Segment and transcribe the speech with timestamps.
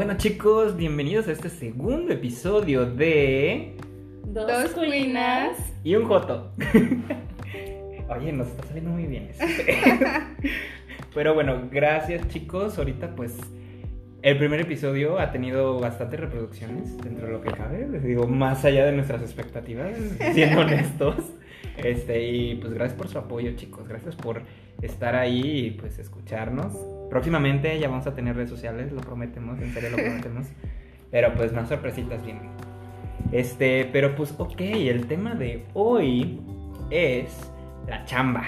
[0.00, 3.76] Bueno chicos, bienvenidos a este segundo episodio de...
[4.28, 5.58] Dos, Dos cuinas.
[5.84, 6.52] Y un joto.
[8.08, 9.44] Oye, nos está saliendo muy bien eso.
[11.14, 12.78] Pero bueno, gracias chicos.
[12.78, 13.36] Ahorita pues
[14.22, 17.86] el primer episodio ha tenido bastantes reproducciones dentro de lo que cabe.
[17.86, 19.98] Les digo, más allá de nuestras expectativas,
[20.32, 21.16] siendo honestos.
[21.76, 23.86] Este, y pues gracias por su apoyo chicos.
[23.86, 24.40] Gracias por
[24.80, 26.74] estar ahí y pues escucharnos.
[27.10, 30.46] Próximamente ya vamos a tener redes sociales, lo prometemos, en serio lo prometemos.
[31.10, 32.48] Pero pues más sorpresitas vienen.
[33.32, 36.40] Este, pero pues ok, el tema de hoy
[36.90, 37.50] es
[37.86, 38.44] la chamba,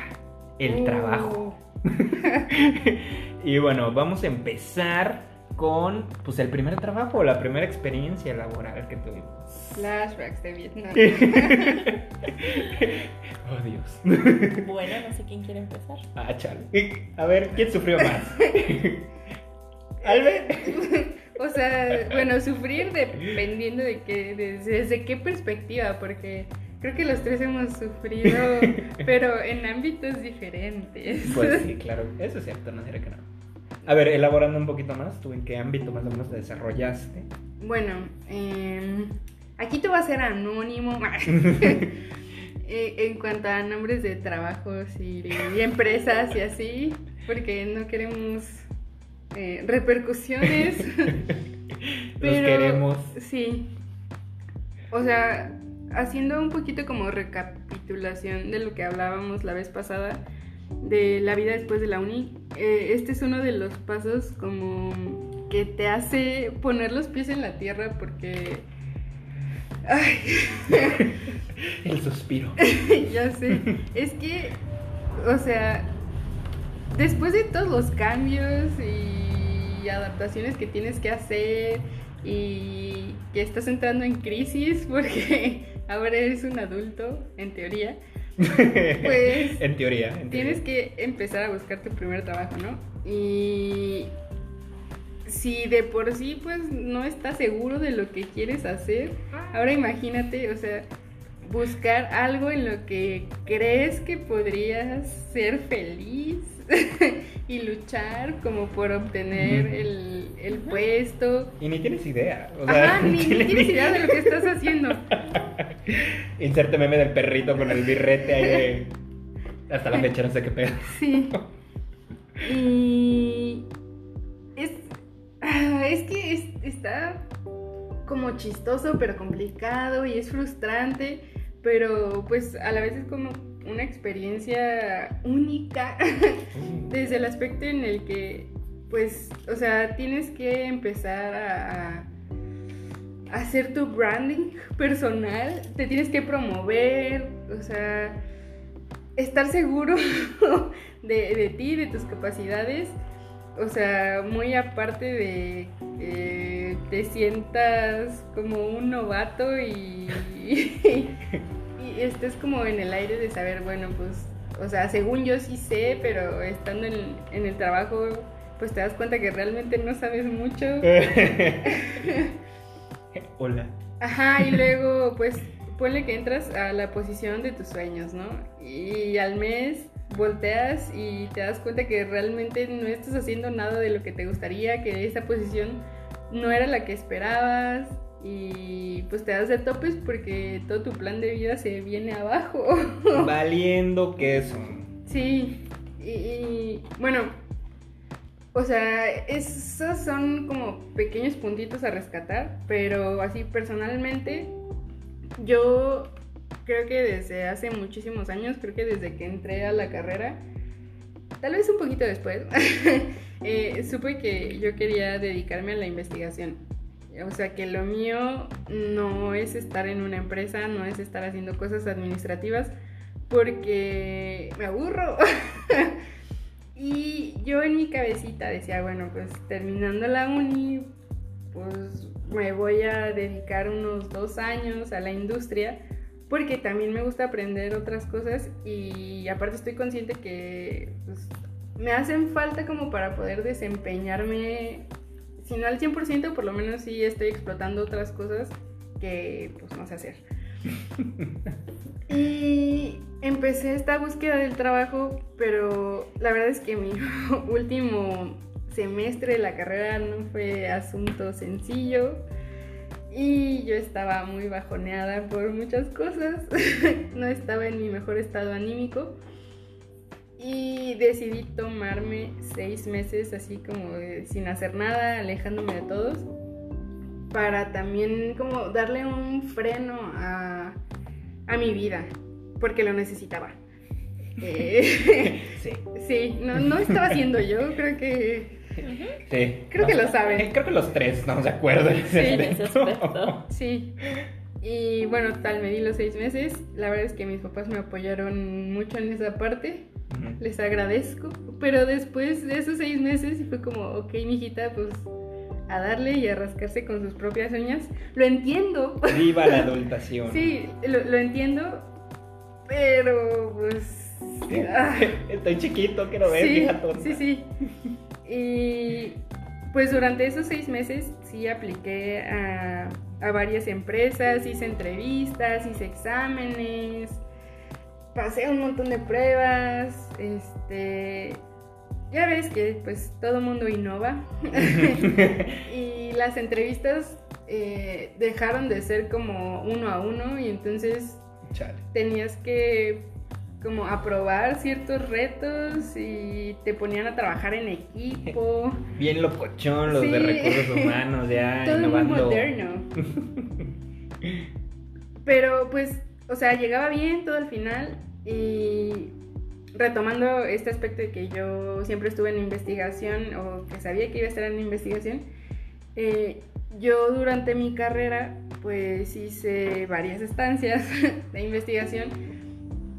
[0.58, 0.84] el Uh.
[0.84, 1.58] trabajo.
[3.44, 5.22] y bueno, vamos a empezar
[5.56, 9.72] con pues el primer trabajo, la primera experiencia laboral que tuvimos.
[9.74, 10.92] Flashbacks de Vietnam.
[13.52, 14.00] oh Dios.
[14.66, 15.98] Bueno, no sé quién quiere empezar.
[16.16, 16.60] Ah, chale.
[17.16, 18.22] A ver, ¿quién sufrió más?
[20.04, 20.52] Albert.
[21.38, 26.46] O sea, bueno, sufrir dependiendo de qué, desde, desde qué perspectiva, porque
[26.80, 28.60] creo que los tres hemos sufrido,
[29.06, 31.30] pero en ámbitos diferentes.
[31.34, 33.16] Pues sí, claro, eso es cierto, no será que no.
[33.86, 37.22] A ver, elaborando un poquito más, ¿tú en qué ámbito más o menos te desarrollaste?
[37.64, 39.08] Bueno, em,
[39.58, 41.00] aquí te va a ser anónimo.
[42.74, 45.22] Eh, en cuanto a nombres de trabajos y,
[45.54, 46.94] y empresas y así,
[47.26, 48.44] porque no queremos
[49.36, 50.78] eh, repercusiones.
[50.96, 51.26] Los
[52.18, 52.96] Pero- queremos.
[53.20, 53.66] Sí.
[54.90, 55.52] O sea,
[55.90, 60.24] haciendo un poquito como recapitulación de lo que hablábamos la vez pasada,
[60.82, 65.48] de la vida después de la uni, eh, este es uno de los pasos como
[65.50, 68.60] que te hace poner los pies en la tierra porque...
[69.88, 70.18] Ay,
[71.84, 72.52] El suspiro.
[73.12, 73.60] ya sé.
[73.94, 74.50] Es que,
[75.26, 75.84] o sea,
[76.96, 81.80] después de todos los cambios y adaptaciones que tienes que hacer
[82.24, 87.96] y que estás entrando en crisis porque ahora eres un adulto, en teoría,
[88.36, 90.08] Pues, en teoría.
[90.20, 90.94] en tienes teoría.
[90.96, 92.78] que empezar a buscar tu primer trabajo, ¿no?
[93.04, 94.06] Y
[95.32, 99.10] si de por sí pues no estás seguro de lo que quieres hacer,
[99.54, 100.82] ahora imagínate, o sea,
[101.50, 106.36] buscar algo en lo que crees que podrías ser feliz
[107.48, 111.50] y luchar como por obtener el, el puesto.
[111.60, 112.50] Y ni tienes idea.
[112.60, 114.94] O sea, Ajá, ni, tienes idea de lo que estás haciendo.
[116.38, 118.86] Inserte meme del perrito con el birrete ahí de...
[119.70, 120.70] Hasta la fecha no sé qué pedo.
[120.98, 121.30] Sí.
[122.50, 123.11] Y ah,
[125.92, 127.22] es que es- está
[128.06, 131.20] como chistoso, pero complicado y es frustrante,
[131.62, 133.30] pero pues a la vez es como
[133.64, 135.96] una experiencia única
[136.88, 138.46] desde el aspecto en el que
[138.90, 142.04] pues, o sea, tienes que empezar a,
[143.32, 147.26] hacer tu branding personal, te tienes que promover,
[147.58, 148.12] o sea,
[149.16, 149.96] estar seguro
[151.02, 152.88] de ti, de tus capacidades,
[153.58, 155.68] o sea, muy aparte de
[155.98, 160.08] que te sientas como un novato y,
[160.46, 164.26] y estés como en el aire de saber, bueno, pues,
[164.60, 168.08] o sea, según yo sí sé, pero estando en, en el trabajo,
[168.58, 170.66] pues te das cuenta que realmente no sabes mucho.
[173.38, 173.66] Hola.
[174.00, 175.36] Ajá, y luego, pues,
[175.78, 178.26] ponle que entras a la posición de tus sueños, ¿no?
[178.60, 179.86] Y al mes
[180.16, 184.26] volteas y te das cuenta que realmente no estás haciendo nada de lo que te
[184.26, 185.82] gustaría, que esa posición
[186.32, 187.88] no era la que esperabas
[188.24, 192.64] y pues te das de topes porque todo tu plan de vida se viene abajo.
[193.26, 194.56] Valiendo queso.
[195.06, 195.64] Sí,
[196.00, 197.24] y, y, bueno,
[198.54, 204.46] o sea, esos son como pequeños puntitos a rescatar, pero así personalmente,
[205.44, 206.04] yo
[206.72, 210.36] creo que desde hace muchísimos años, creo que desde que entré a la carrera,
[211.42, 212.44] tal vez un poquito después,
[213.44, 216.56] eh, supe que yo quería dedicarme a la investigación.
[217.26, 221.58] O sea, que lo mío no es estar en una empresa, no es estar haciendo
[221.58, 222.70] cosas administrativas,
[223.28, 225.18] porque me aburro.
[226.74, 230.86] y yo en mi cabecita decía, bueno, pues terminando la uni,
[231.52, 235.78] pues me voy a dedicar unos dos años a la industria,
[236.32, 241.28] porque también me gusta aprender otras cosas y aparte estoy consciente que pues,
[241.78, 244.86] me hacen falta como para poder desempeñarme,
[245.44, 248.48] si no al 100%, por lo menos sí estoy explotando otras cosas
[248.98, 250.16] que pues no sé hacer.
[252.08, 256.92] Y empecé esta búsqueda del trabajo, pero la verdad es que mi
[257.50, 258.38] último
[258.74, 262.16] semestre de la carrera no fue asunto sencillo
[263.14, 266.42] y yo estaba muy bajoneada por muchas cosas,
[267.14, 269.16] no estaba en mi mejor estado anímico
[270.38, 276.18] y decidí tomarme seis meses así como de- sin hacer nada, alejándome de todos,
[277.32, 280.74] para también como darle un freno a,
[281.46, 282.04] a mi vida,
[282.60, 283.50] porque lo necesitaba.
[284.42, 285.70] Eh, Sí.
[286.08, 288.61] sí, no, no estaba haciendo yo, creo que
[289.30, 289.64] Sí.
[289.70, 290.50] Creo que lo saben.
[290.52, 293.44] Creo que los tres estamos de acuerdo en ese Sí, en ese aspecto.
[293.50, 293.94] sí.
[294.64, 296.54] Y bueno, tal, me di los seis meses.
[296.76, 299.84] La verdad es que mis papás me apoyaron mucho en esa parte.
[300.40, 301.30] Les agradezco.
[301.58, 304.88] Pero después de esos seis meses fue como, ok, mijita, pues
[305.68, 307.88] a darle y a rascarse con sus propias uñas.
[308.14, 309.00] Lo entiendo.
[309.16, 310.30] Viva la adultación.
[310.32, 311.82] Sí, lo, lo entiendo.
[312.68, 313.98] Pero pues...
[315.28, 317.00] Estoy chiquito, quiero ver, sí, tonta.
[317.02, 317.44] Sí, sí.
[318.32, 319.12] Y
[319.74, 322.88] pues durante esos seis meses sí apliqué a,
[323.20, 327.10] a varias empresas, hice entrevistas, hice exámenes,
[328.14, 331.34] pasé un montón de pruebas, este...
[332.10, 334.22] Ya ves que pues todo mundo innova
[335.74, 337.18] y las entrevistas
[337.48, 341.16] eh, dejaron de ser como uno a uno y entonces
[341.54, 341.74] Chale.
[341.94, 343.11] tenías que
[343.62, 348.72] como aprobar ciertos retos y te ponían a trabajar en equipo.
[348.98, 350.18] Bien locochón, los de Sí.
[350.18, 352.24] recursos humanos, ya Todo muy innovando.
[352.26, 352.82] moderno.
[355.24, 359.08] Pero pues, o sea, llegaba bien todo al final y
[359.74, 364.26] retomando este aspecto de que yo siempre estuve en investigación o que sabía que iba
[364.26, 365.22] a estar en investigación,
[365.96, 366.40] eh,
[366.78, 370.86] yo durante mi carrera pues hice varias estancias
[371.32, 372.08] de investigación,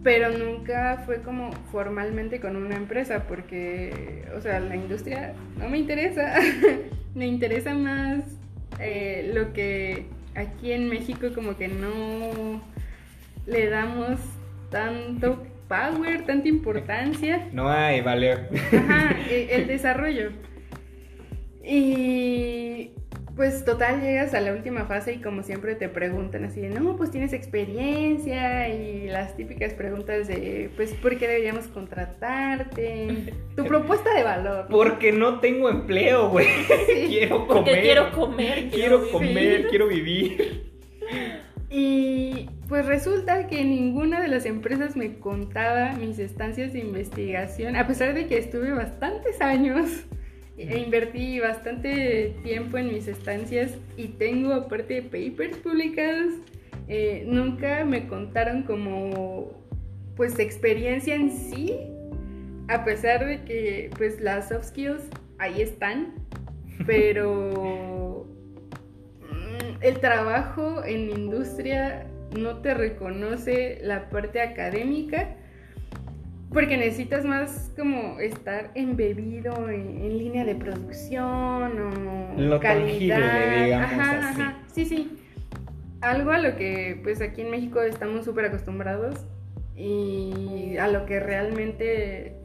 [0.04, 5.78] pero nunca fue como formalmente con una empresa porque, o sea, la industria no me
[5.78, 6.36] interesa,
[7.16, 8.24] me interesa más
[8.80, 10.06] eh, lo que
[10.36, 12.62] aquí en México como que no
[13.46, 14.20] le damos
[14.70, 17.48] tanto power, tanta importancia.
[17.52, 18.34] No hay, vale.
[18.74, 20.32] Ajá, e- el desarrollo.
[21.64, 22.92] Y
[23.36, 26.96] pues total llegas a la última fase y como siempre te preguntan así de, no,
[26.96, 33.34] pues tienes experiencia y las típicas preguntas de, pues, ¿por qué deberíamos contratarte?
[33.56, 34.66] Tu propuesta de valor.
[34.70, 34.76] ¿no?
[34.76, 36.48] Porque no tengo empleo, güey.
[36.88, 37.08] Sí.
[37.10, 37.82] Quiero Porque comer.
[37.82, 39.12] quiero comer, Quiero vivir.
[39.12, 40.74] comer, quiero vivir.
[41.70, 47.88] Y pues resulta que ninguna de las empresas me contaba mis estancias de investigación, a
[47.88, 49.90] pesar de que estuve bastantes años
[50.58, 56.36] invertí bastante tiempo en mis estancias y tengo aparte papers publicados,
[56.88, 59.52] eh, nunca me contaron como
[60.16, 61.76] pues experiencia en sí,
[62.68, 65.04] a pesar de que pues las soft skills
[65.40, 66.14] ahí están,
[66.86, 68.28] pero
[69.22, 72.06] mm, el trabajo en industria
[72.38, 75.36] no te reconoce la parte académica
[76.54, 83.20] porque necesitas más como estar embebido en, en línea de producción o Lo calidad.
[83.20, 84.42] tangible, digamos Ajá, así.
[84.42, 84.58] ajá.
[84.74, 85.12] Sí, sí.
[86.02, 89.26] Algo a lo que pues aquí en México estamos súper acostumbrados
[89.76, 92.36] y a lo que realmente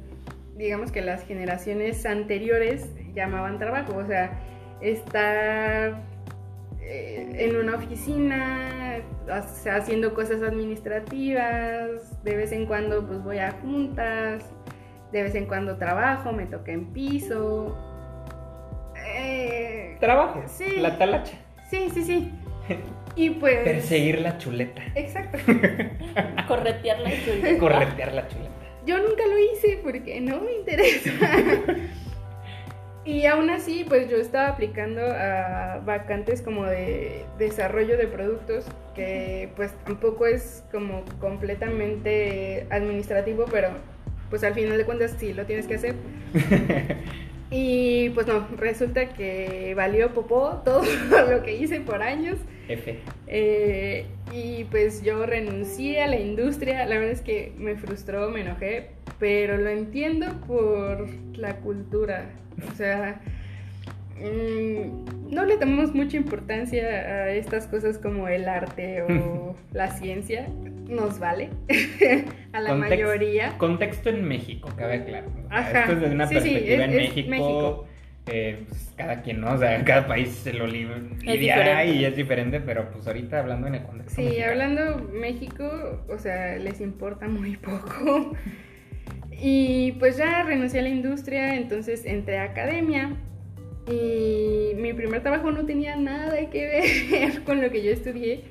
[0.56, 4.38] digamos que las generaciones anteriores llamaban trabajo, o sea,
[4.80, 6.02] estar
[6.90, 13.38] eh, en una oficina, o sea, haciendo cosas administrativas, de vez en cuando pues voy
[13.38, 14.42] a juntas,
[15.12, 17.76] de vez en cuando trabajo, me toca en piso.
[19.06, 20.42] Eh, Trabajo.
[20.46, 20.76] Sí.
[20.78, 21.36] La talacha.
[21.70, 22.32] sí, sí, sí.
[23.16, 23.58] Y pues...
[23.64, 24.80] Perseguir la chuleta.
[24.94, 25.38] Exacto.
[26.48, 27.58] Corretear la chuleta.
[27.58, 28.52] Corretear la chuleta.
[28.86, 31.10] Yo nunca lo hice porque no me interesa.
[33.08, 39.48] Y aún así, pues yo estaba aplicando a vacantes como de desarrollo de productos, que
[39.56, 43.70] pues tampoco es como completamente administrativo, pero
[44.28, 45.94] pues al final de cuentas sí lo tienes que hacer.
[47.50, 50.82] Y pues no, resulta que valió popó todo
[51.30, 52.36] lo que hice por años.
[52.68, 52.98] F.
[53.26, 58.42] Eh, y pues yo renuncié a la industria, la verdad es que me frustró, me
[58.42, 62.30] enojé, pero lo entiendo por la cultura.
[62.70, 63.20] O sea,
[64.20, 70.46] mm, no le damos mucha importancia a estas cosas como el arte o la ciencia,
[70.88, 71.50] nos vale
[72.52, 73.58] a la Context- mayoría.
[73.58, 75.24] Contexto en México, cabe aclarar.
[75.28, 75.80] O sea, Ajá.
[75.80, 77.84] Esto es desde una Sí, sí, perspectiva es- en es México.
[78.30, 79.54] Eh, pues, cada quien, ¿no?
[79.54, 83.76] O sea, cada país se lo lidia y es diferente, pero pues ahorita hablando en
[83.76, 84.16] el contexto.
[84.16, 84.50] Sí, mexicano.
[84.50, 88.32] hablando México, o sea, les importa muy poco.
[89.40, 93.12] Y pues ya renuncié a la industria, entonces entré a academia.
[93.90, 98.42] Y mi primer trabajo no tenía nada que ver con lo que yo estudié.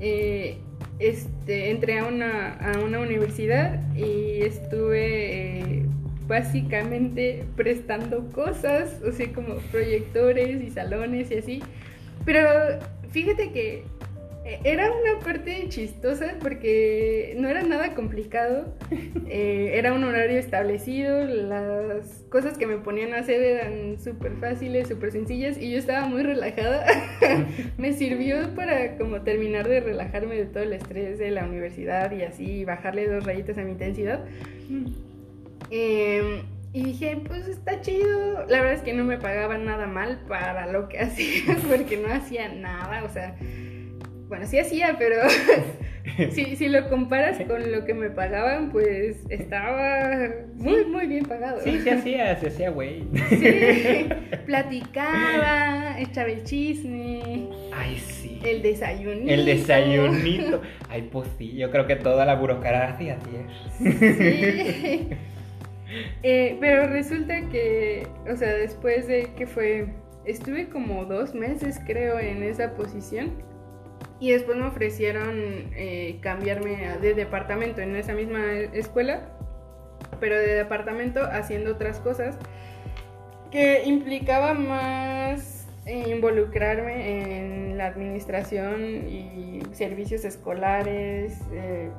[0.00, 0.56] Eh,
[0.98, 5.86] este, entré a una, a una universidad y estuve eh,
[6.26, 11.62] básicamente prestando cosas, o sea, como proyectores y salones y así.
[12.24, 12.40] Pero
[13.10, 13.84] fíjate que
[14.44, 18.74] era una parte chistosa porque no era nada complicado,
[19.28, 24.88] eh, era un horario establecido, las cosas que me ponían a hacer eran súper fáciles,
[24.88, 26.84] súper sencillas y yo estaba muy relajada.
[27.78, 32.22] me sirvió para como terminar de relajarme de todo el estrés de la universidad y
[32.22, 34.24] así bajarle dos rayitas a mi intensidad.
[35.70, 38.46] Em, y dije, pues está chido.
[38.48, 42.12] La verdad es que no me pagaban nada mal para lo que hacía, porque no
[42.12, 43.36] hacía nada, o sea
[44.32, 45.16] bueno, sí hacía, pero
[46.30, 51.60] si, si lo comparas con lo que me pagaban, pues estaba muy, muy bien pagado.
[51.60, 53.04] Sí, se hacía, se hacía, güey.
[53.28, 54.08] Sí,
[54.46, 57.50] platicaba, echaba el chisme.
[57.74, 58.40] Ay, sí.
[58.42, 59.30] El desayunito.
[59.30, 60.62] El desayunito.
[60.88, 63.90] Ay, pues sí, yo creo que toda la burocracia, tío.
[63.92, 65.08] Sí.
[66.22, 69.88] Eh, pero resulta que, o sea, después de que fue,
[70.24, 73.51] estuve como dos meses creo en esa posición
[74.22, 79.32] y después me ofrecieron eh, cambiarme de departamento en esa misma escuela,
[80.20, 82.38] pero de departamento haciendo otras cosas
[83.50, 91.90] que implicaba más eh, involucrarme en la administración y servicios escolares, eh,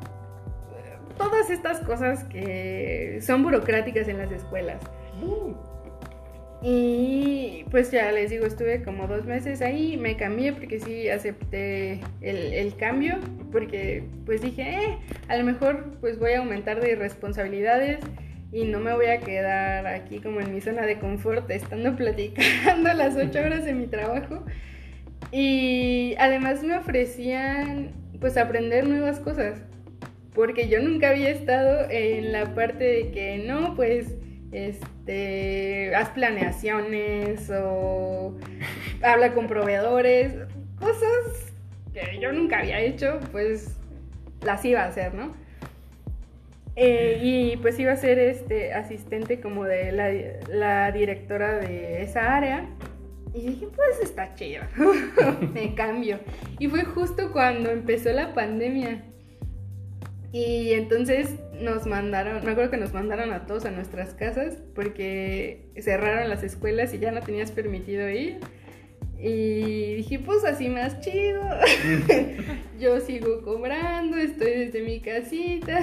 [1.18, 4.82] todas estas cosas que son burocráticas en las escuelas.
[6.66, 12.00] Y pues ya les digo, estuve como dos meses ahí, me cambié porque sí acepté
[12.22, 13.20] el, cambio,
[13.52, 18.00] porque pues dije, eh, a lo mejor pues voy a aumentar de responsabilidades
[18.54, 22.94] y no me voy a quedar aquí como en mi zona de confort estando platicando
[22.94, 24.46] las ocho horas de mi trabajo.
[25.34, 27.92] Y además me ofrecían
[28.22, 29.62] pues aprender nuevas cosas,
[30.34, 34.16] porque yo nunca había estado en la parte de que no, pues
[34.54, 38.38] este, haz planeaciones o
[39.02, 40.36] habla con proveedores,
[40.80, 41.52] cosas
[41.94, 43.78] que yo nunca había hecho, pues
[44.42, 45.34] las iba a hacer, ¿no?
[46.76, 52.68] Eh, y pues iba a ser este asistente como de la, directora de esa área.
[53.34, 54.64] Y dije, pues está chido,
[55.54, 56.20] me cambio.
[56.60, 59.04] Y fue justo cuando empezó la pandemia.
[60.32, 65.66] Y entonces nos mandaron, me acuerdo que nos mandaron a todos a nuestras casas porque
[65.80, 68.40] cerraron las escuelas y ya no tenías permitido ir.
[69.20, 71.42] Y dije, pues así más chido.
[72.80, 75.80] Yo sigo cobrando, estoy desde mi casita.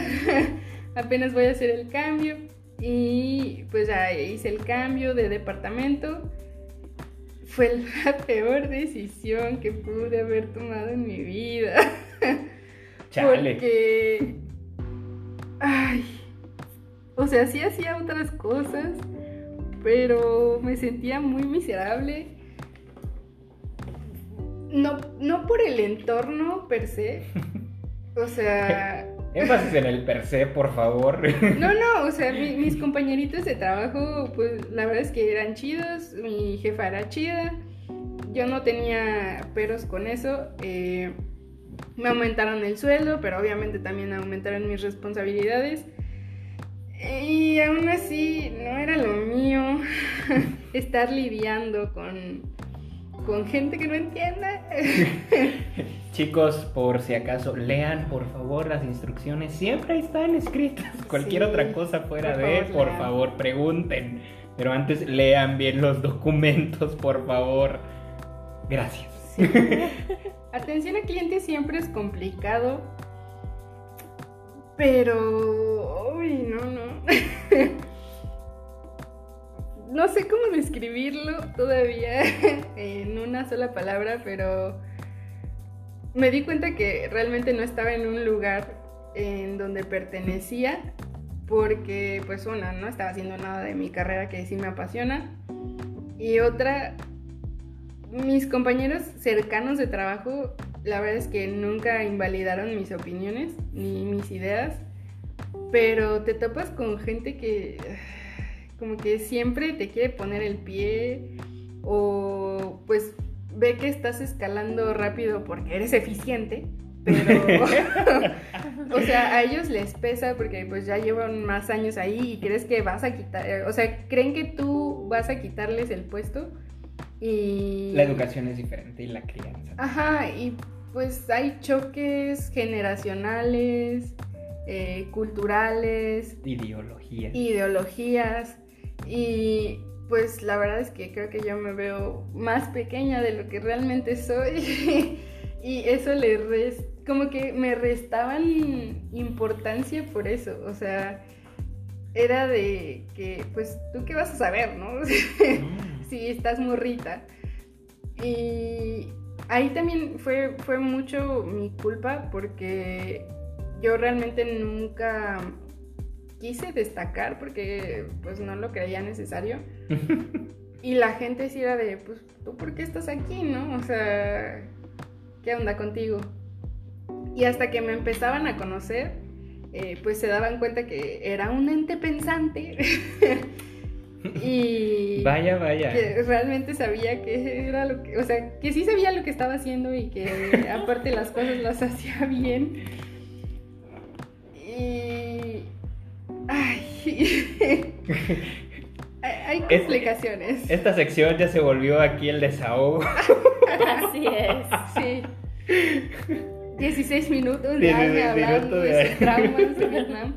[0.94, 2.36] Apenas voy a hacer el cambio.
[2.78, 6.30] Y pues ya hice el cambio de departamento.
[7.46, 11.76] Fue la peor decisión que pude haber tomado en mi vida.
[13.10, 13.52] Chale.
[13.52, 14.34] Porque.
[15.60, 16.04] Ay.
[17.16, 18.96] O sea, sí hacía otras cosas,
[19.82, 22.28] pero me sentía muy miserable.
[24.70, 27.22] No, no por el entorno per se.
[28.16, 29.06] O sea.
[29.34, 31.20] Énfasis en el per se, por favor.
[31.58, 36.14] No, no, o sea, mis compañeritos de trabajo, pues la verdad es que eran chidos,
[36.14, 37.54] mi jefa era chida,
[38.32, 40.48] yo no tenía peros con eso.
[40.62, 41.12] Eh,
[42.00, 45.84] me aumentaron el sueldo, pero obviamente también aumentaron mis responsabilidades.
[47.00, 49.80] Y aún así no era lo mío
[50.72, 52.42] estar lidiando con,
[53.24, 54.68] con gente que no entienda.
[56.12, 59.52] Chicos, por si acaso, lean por favor las instrucciones.
[59.52, 60.92] Siempre están escritas.
[61.08, 64.20] Cualquier otra cosa fuera de, por favor, pregunten.
[64.56, 67.78] Pero antes lean bien los documentos, por favor.
[68.68, 69.19] Gracias.
[70.52, 72.80] Atención al cliente siempre es complicado,
[74.76, 76.14] pero...
[76.16, 77.02] Uy, no, no.
[79.90, 82.22] no sé cómo describirlo todavía
[82.76, 84.80] en una sola palabra, pero
[86.14, 88.80] me di cuenta que realmente no estaba en un lugar
[89.14, 90.94] en donde pertenecía
[91.46, 95.36] porque pues una, no estaba haciendo nada de mi carrera que sí me apasiona
[96.18, 96.96] y otra,
[98.10, 104.30] mis compañeros cercanos de trabajo, la verdad es que nunca invalidaron mis opiniones ni mis
[104.30, 104.76] ideas,
[105.70, 107.76] pero te topas con gente que
[108.78, 111.36] como que siempre te quiere poner el pie
[111.82, 113.12] o pues
[113.54, 116.66] ve que estás escalando rápido porque eres eficiente
[117.04, 117.64] pero,
[118.94, 122.64] o sea, a ellos les pesa porque pues ya llevan más años ahí y crees
[122.64, 126.50] que vas a quitar, o sea, creen que tú vas a quitarles el puesto
[127.20, 127.92] y...
[127.94, 129.74] La educación es diferente y la crianza.
[129.76, 130.56] Ajá, y
[130.92, 134.14] pues hay choques generacionales,
[134.66, 137.30] eh, culturales, Ideología.
[137.32, 138.56] ideologías
[139.06, 143.48] y pues la verdad es que creo que yo me veo más pequeña de lo
[143.48, 145.18] que realmente soy
[145.62, 151.24] y eso le res como que me restaban importancia por eso, o sea,
[152.14, 155.00] era de que pues tú qué vas a saber, ¿no?
[156.10, 157.22] Si estás morrita.
[158.22, 159.08] Y
[159.48, 163.24] ahí también fue, fue mucho mi culpa porque
[163.80, 165.38] yo realmente nunca
[166.38, 169.58] quise destacar porque pues no lo creía necesario.
[170.82, 173.76] Y la gente sí era de, pues, ¿tú por qué estás aquí, no?
[173.76, 174.62] O sea,
[175.42, 176.20] ¿qué onda contigo?
[177.36, 179.12] Y hasta que me empezaban a conocer,
[179.72, 182.78] eh, pues se daban cuenta que era un ente pensante.
[184.42, 185.92] y Vaya, vaya.
[185.92, 189.54] que realmente sabía que era lo que, o sea, que sí sabía lo que estaba
[189.54, 190.28] haciendo y que
[190.72, 192.84] aparte las cosas las hacía bien.
[194.54, 195.64] Y
[196.48, 197.56] ay,
[199.22, 200.70] hay, Este- complicaciones.
[200.70, 203.02] Esta sección ya se volvió aquí el desahogo.
[203.02, 204.66] Así es.
[204.94, 205.22] Sí.
[206.78, 210.34] 16 minutos de 16 Ame hablando minutos de de- sus traumas de Vietnam.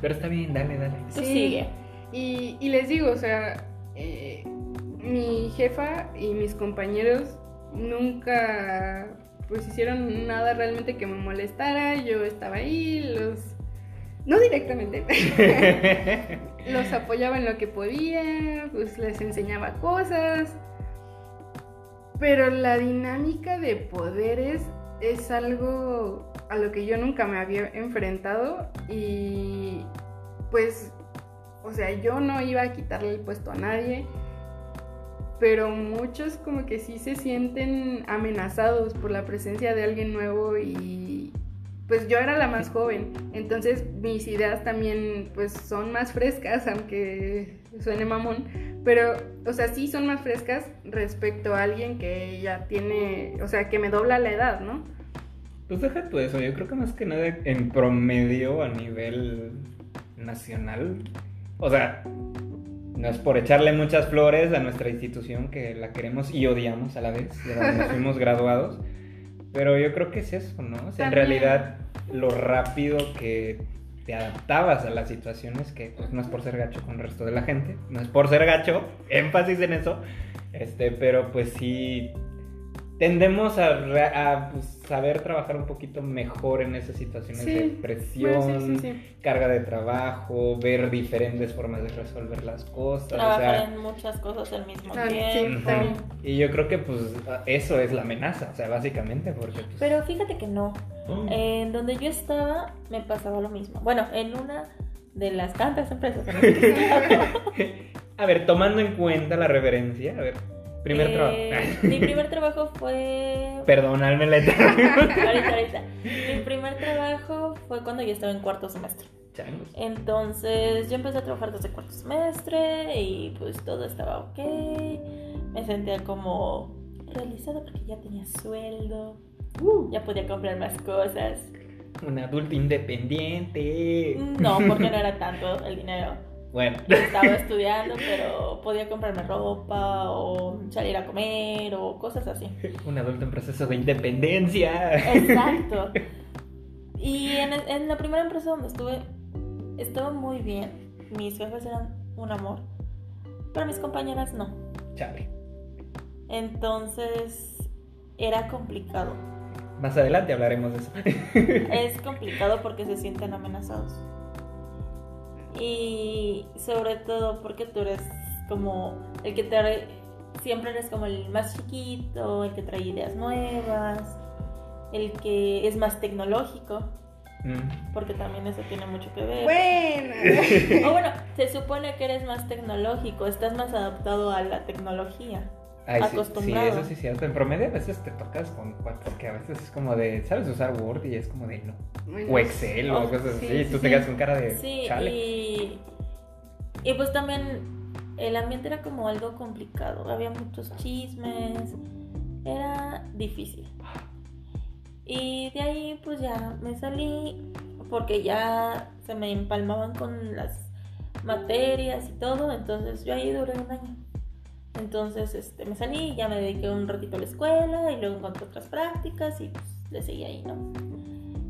[0.00, 0.94] Pero está bien, dale, dale.
[1.14, 1.66] Tú sigue.
[2.12, 4.44] Y, les digo, o sea, eh,
[4.98, 7.38] mi jefa y mis compañeros
[7.74, 9.06] nunca
[9.48, 11.94] pues hicieron nada realmente que me molestara.
[11.96, 13.40] Yo estaba ahí, los...
[14.24, 15.04] No directamente.
[16.66, 20.52] los apoyaba en lo que podía, pues les enseñaba cosas.
[22.18, 24.62] Pero la dinámica de poderes
[25.00, 29.84] es algo a lo que yo nunca me había enfrentado y
[30.50, 30.92] pues,
[31.66, 34.06] o sea, yo no iba a quitarle el puesto a nadie,
[35.40, 41.32] pero muchos como que sí se sienten amenazados por la presencia de alguien nuevo y
[41.88, 47.58] pues yo era la más joven, entonces mis ideas también pues son más frescas, aunque
[47.80, 48.44] suene mamón,
[48.84, 49.14] pero
[49.46, 53.78] o sea, sí son más frescas respecto a alguien que ya tiene, o sea, que
[53.78, 54.84] me dobla la edad, ¿no?
[55.68, 59.52] Pues deja tú eso, yo creo que más que nada en promedio a nivel
[60.16, 60.96] nacional,
[61.58, 66.46] o sea, no es por echarle muchas flores a nuestra institución que la queremos y
[66.46, 68.78] odiamos a la vez, de donde nos fuimos graduados,
[69.52, 70.76] pero yo creo que es eso, ¿no?
[70.88, 71.78] O sea, en realidad
[72.12, 73.58] lo rápido que
[74.04, 77.24] te adaptabas a las situaciones, que pues, no es por ser gacho con el resto
[77.24, 80.00] de la gente, no es por ser gacho, énfasis en eso,
[80.52, 82.12] este, pero pues sí
[82.98, 87.60] tendemos a, re- a, pues, saber trabajar un poquito mejor en esas situaciones Sí, de
[87.60, 89.16] Bueno, presión, sí, sí, sí.
[89.22, 93.12] carga de trabajo, ver diferentes formas de resolver las cosas.
[93.12, 95.70] o Trabajar sea, en muchas cosas al mismo Ah, sí, tiempo.
[96.22, 97.00] Y yo creo que pues
[97.46, 99.76] eso es la amenaza, o sea, básicamente, porque pues...
[99.78, 100.72] Pero fíjate que no.
[101.08, 101.26] Oh.
[101.30, 103.80] En donde yo estaba me pasaba lo mismo.
[103.80, 104.64] Bueno, en una
[105.14, 107.86] de las tantas empresas en las que
[108.18, 110.34] A ver, tomando en cuenta la reverencia, a ver,
[110.86, 111.36] primer eh, trabajo.
[111.82, 113.62] Mi primer trabajo fue.
[113.66, 115.82] Perdóname la ahorita, ahorita.
[116.04, 119.08] Mi primer trabajo fue cuando yo estaba en cuarto semestre.
[119.34, 119.68] Changos.
[119.74, 124.38] Entonces yo empecé a trabajar desde cuarto semestre y pues todo estaba ok.
[125.52, 126.74] Me sentía como
[127.12, 129.16] realizada porque ya tenía sueldo,
[129.90, 131.40] ya podía comprar más cosas.
[132.06, 134.16] Un adulto independiente.
[134.38, 136.25] No, porque no era tanto el dinero.
[136.56, 136.78] Bueno.
[136.88, 142.48] Estaba estudiando, pero podía comprarme ropa o salir a comer o cosas así.
[142.86, 145.14] Un adulto en proceso de independencia.
[145.14, 145.92] Exacto.
[146.98, 149.02] Y en, en la primera empresa donde estuve,
[149.76, 150.96] estaba muy bien.
[151.16, 152.60] Mis jefes eran un amor,
[153.52, 154.48] pero mis compañeras no.
[154.94, 155.28] Chale.
[156.30, 157.58] Entonces
[158.16, 159.14] era complicado.
[159.78, 161.70] Más adelante hablaremos de eso.
[161.70, 163.92] Es complicado porque se sienten amenazados.
[165.60, 168.00] Y sobre todo porque tú eres
[168.48, 169.86] como el que trae,
[170.42, 174.00] siempre eres como el más chiquito, el que trae ideas nuevas,
[174.92, 176.80] el que es más tecnológico,
[177.44, 177.92] Mm.
[177.92, 179.44] porque también eso tiene mucho que ver.
[179.44, 180.14] Bueno.
[180.88, 185.48] O bueno, se supone que eres más tecnológico, estás más adaptado a la tecnología.
[185.88, 186.66] Ay, sí, sí, Acostumbrado.
[186.66, 187.24] eso sí es cierto.
[187.24, 190.48] En promedio a veces te tocas con cuatro, porque a veces es como de, ¿sabes
[190.48, 191.04] usar Word?
[191.04, 191.74] Y es como de no.
[192.06, 193.58] Bueno, O Excel o Oh, cosas sí, así.
[193.64, 193.82] sí, Tú sí.
[193.82, 195.10] te quedas con cara de Sí, chale.
[195.12, 195.45] y,
[196.82, 197.76] y pues también
[198.16, 201.74] el ambiente era como algo complicado, había muchos chismes,
[202.44, 203.68] era difícil.
[205.04, 207.52] Y de ahí pues ya me salí
[207.90, 210.68] porque ya se me empalmaban con las
[211.24, 213.96] materias y todo, entonces yo ahí duré un año.
[214.78, 218.44] Entonces este, me salí ya me dediqué un ratito a la escuela y luego encontré
[218.44, 220.72] otras prácticas y pues le seguí ahí, ¿no?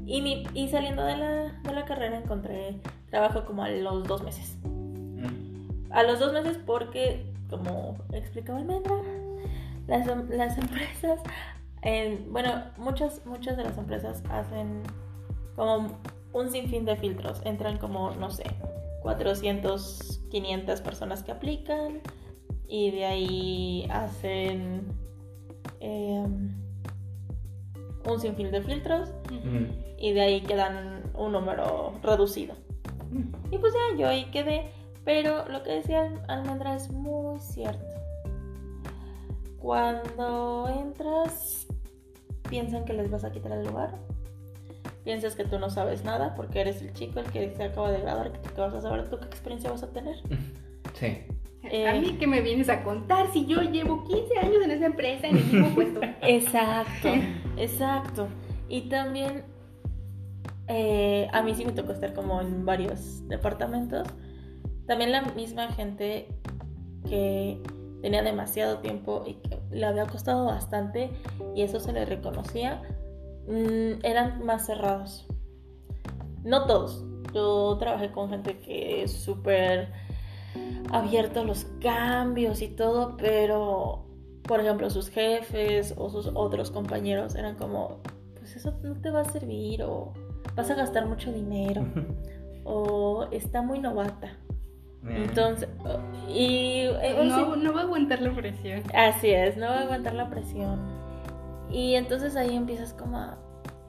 [0.06, 2.78] Y, mi, y saliendo de la, de la carrera encontré
[3.10, 4.56] trabajo como a los dos meses.
[4.64, 5.90] Mm.
[5.90, 8.94] A los dos meses porque, como explicaba Almendra,
[9.88, 11.20] las, las empresas,
[11.82, 14.82] en- bueno, muchas, muchas de las empresas hacen
[15.56, 15.98] como
[16.32, 17.40] un sinfín de filtros.
[17.44, 18.44] Entran como, no sé,
[19.02, 22.00] 400, 500 personas que aplican
[22.68, 24.86] y de ahí hacen
[25.80, 26.54] em,
[28.06, 29.66] un sinfín de filtros Mm.
[29.98, 32.54] y de ahí quedan un número reducido.
[33.50, 34.70] Y pues ya, yo ahí quedé.
[35.04, 37.84] Pero lo que decía Almendra es muy cierto.
[39.58, 41.66] Cuando entras,
[42.48, 43.94] piensan que les vas a quitar el lugar.
[45.04, 48.00] Piensas que tú no sabes nada porque eres el chico, el que se acaba de
[48.00, 50.16] graduar, que tú vas a saber tú qué experiencia vas a tener.
[50.94, 51.18] Sí.
[51.70, 51.88] Eh.
[51.88, 55.26] A mí que me vienes a contar si yo llevo 15 años en esa empresa
[55.26, 56.00] en el mismo puesto.
[56.22, 57.08] Exacto,
[57.56, 58.28] exacto.
[58.68, 59.44] Y también
[60.68, 64.08] eh, a mí sí me tocó estar como en varios departamentos.
[64.86, 66.28] También la misma gente
[67.08, 67.60] que
[68.02, 71.10] tenía demasiado tiempo y que le había costado bastante
[71.54, 72.82] y eso se le reconocía,
[73.48, 75.26] mm, eran más cerrados.
[76.44, 77.04] No todos.
[77.34, 79.92] Yo trabajé con gente que es súper
[80.90, 84.04] abierto a los cambios y todo, pero
[84.42, 88.00] por ejemplo sus jefes o sus otros compañeros eran como,
[88.38, 90.12] pues eso no te va a servir o
[90.54, 91.84] vas a gastar mucho dinero
[92.64, 94.36] o está muy novata.
[95.08, 95.68] Entonces,
[96.28, 98.82] y eh, No, sí, no va a aguantar la presión.
[98.92, 100.80] así es, no va a aguantar la presión.
[101.70, 103.38] Y entonces ahí empiezas como a,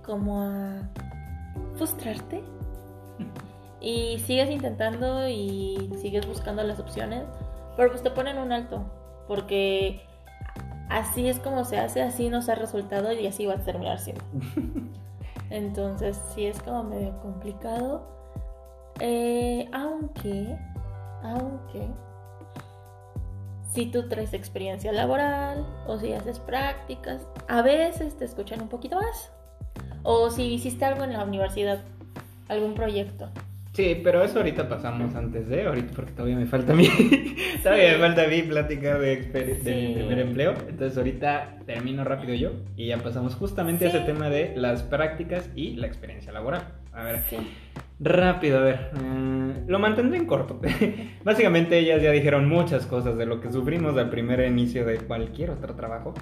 [0.06, 0.90] como a
[1.76, 2.44] frustrarte
[3.80, 7.24] y sigues intentando y sigues buscando las opciones,
[7.76, 8.84] pero pues te ponen un alto,
[9.28, 10.02] porque
[10.90, 14.24] así es como se hace, así nos ha resultado y así va a terminar siendo.
[15.50, 18.16] Entonces sí es como medio complicado,
[19.00, 20.58] Eh, aunque,
[21.22, 21.88] aunque,
[23.72, 28.96] si tú traes experiencia laboral o si haces prácticas, a veces te escuchan un poquito
[28.96, 29.32] más.
[30.02, 31.80] O si hiciste algo en la universidad,
[32.48, 33.30] algún proyecto.
[33.78, 36.90] Sí, pero eso ahorita pasamos antes de, ahorita porque todavía me falta a mí,
[37.64, 39.94] todavía me falta a mí platicar de, exper- de mi Sí.
[39.94, 43.98] primer empleo, entonces ahorita termino rápido yo y ya pasamos justamente a Sí.
[43.98, 46.64] ese tema de las prácticas y la experiencia laboral.
[46.92, 47.38] A ver, Sí.
[48.00, 50.60] rápido, a ver, eh, lo mantendré en corto.
[51.24, 55.52] Básicamente ellas ya dijeron muchas cosas de lo que sufrimos al primer inicio de cualquier
[55.52, 56.16] otro trabajo.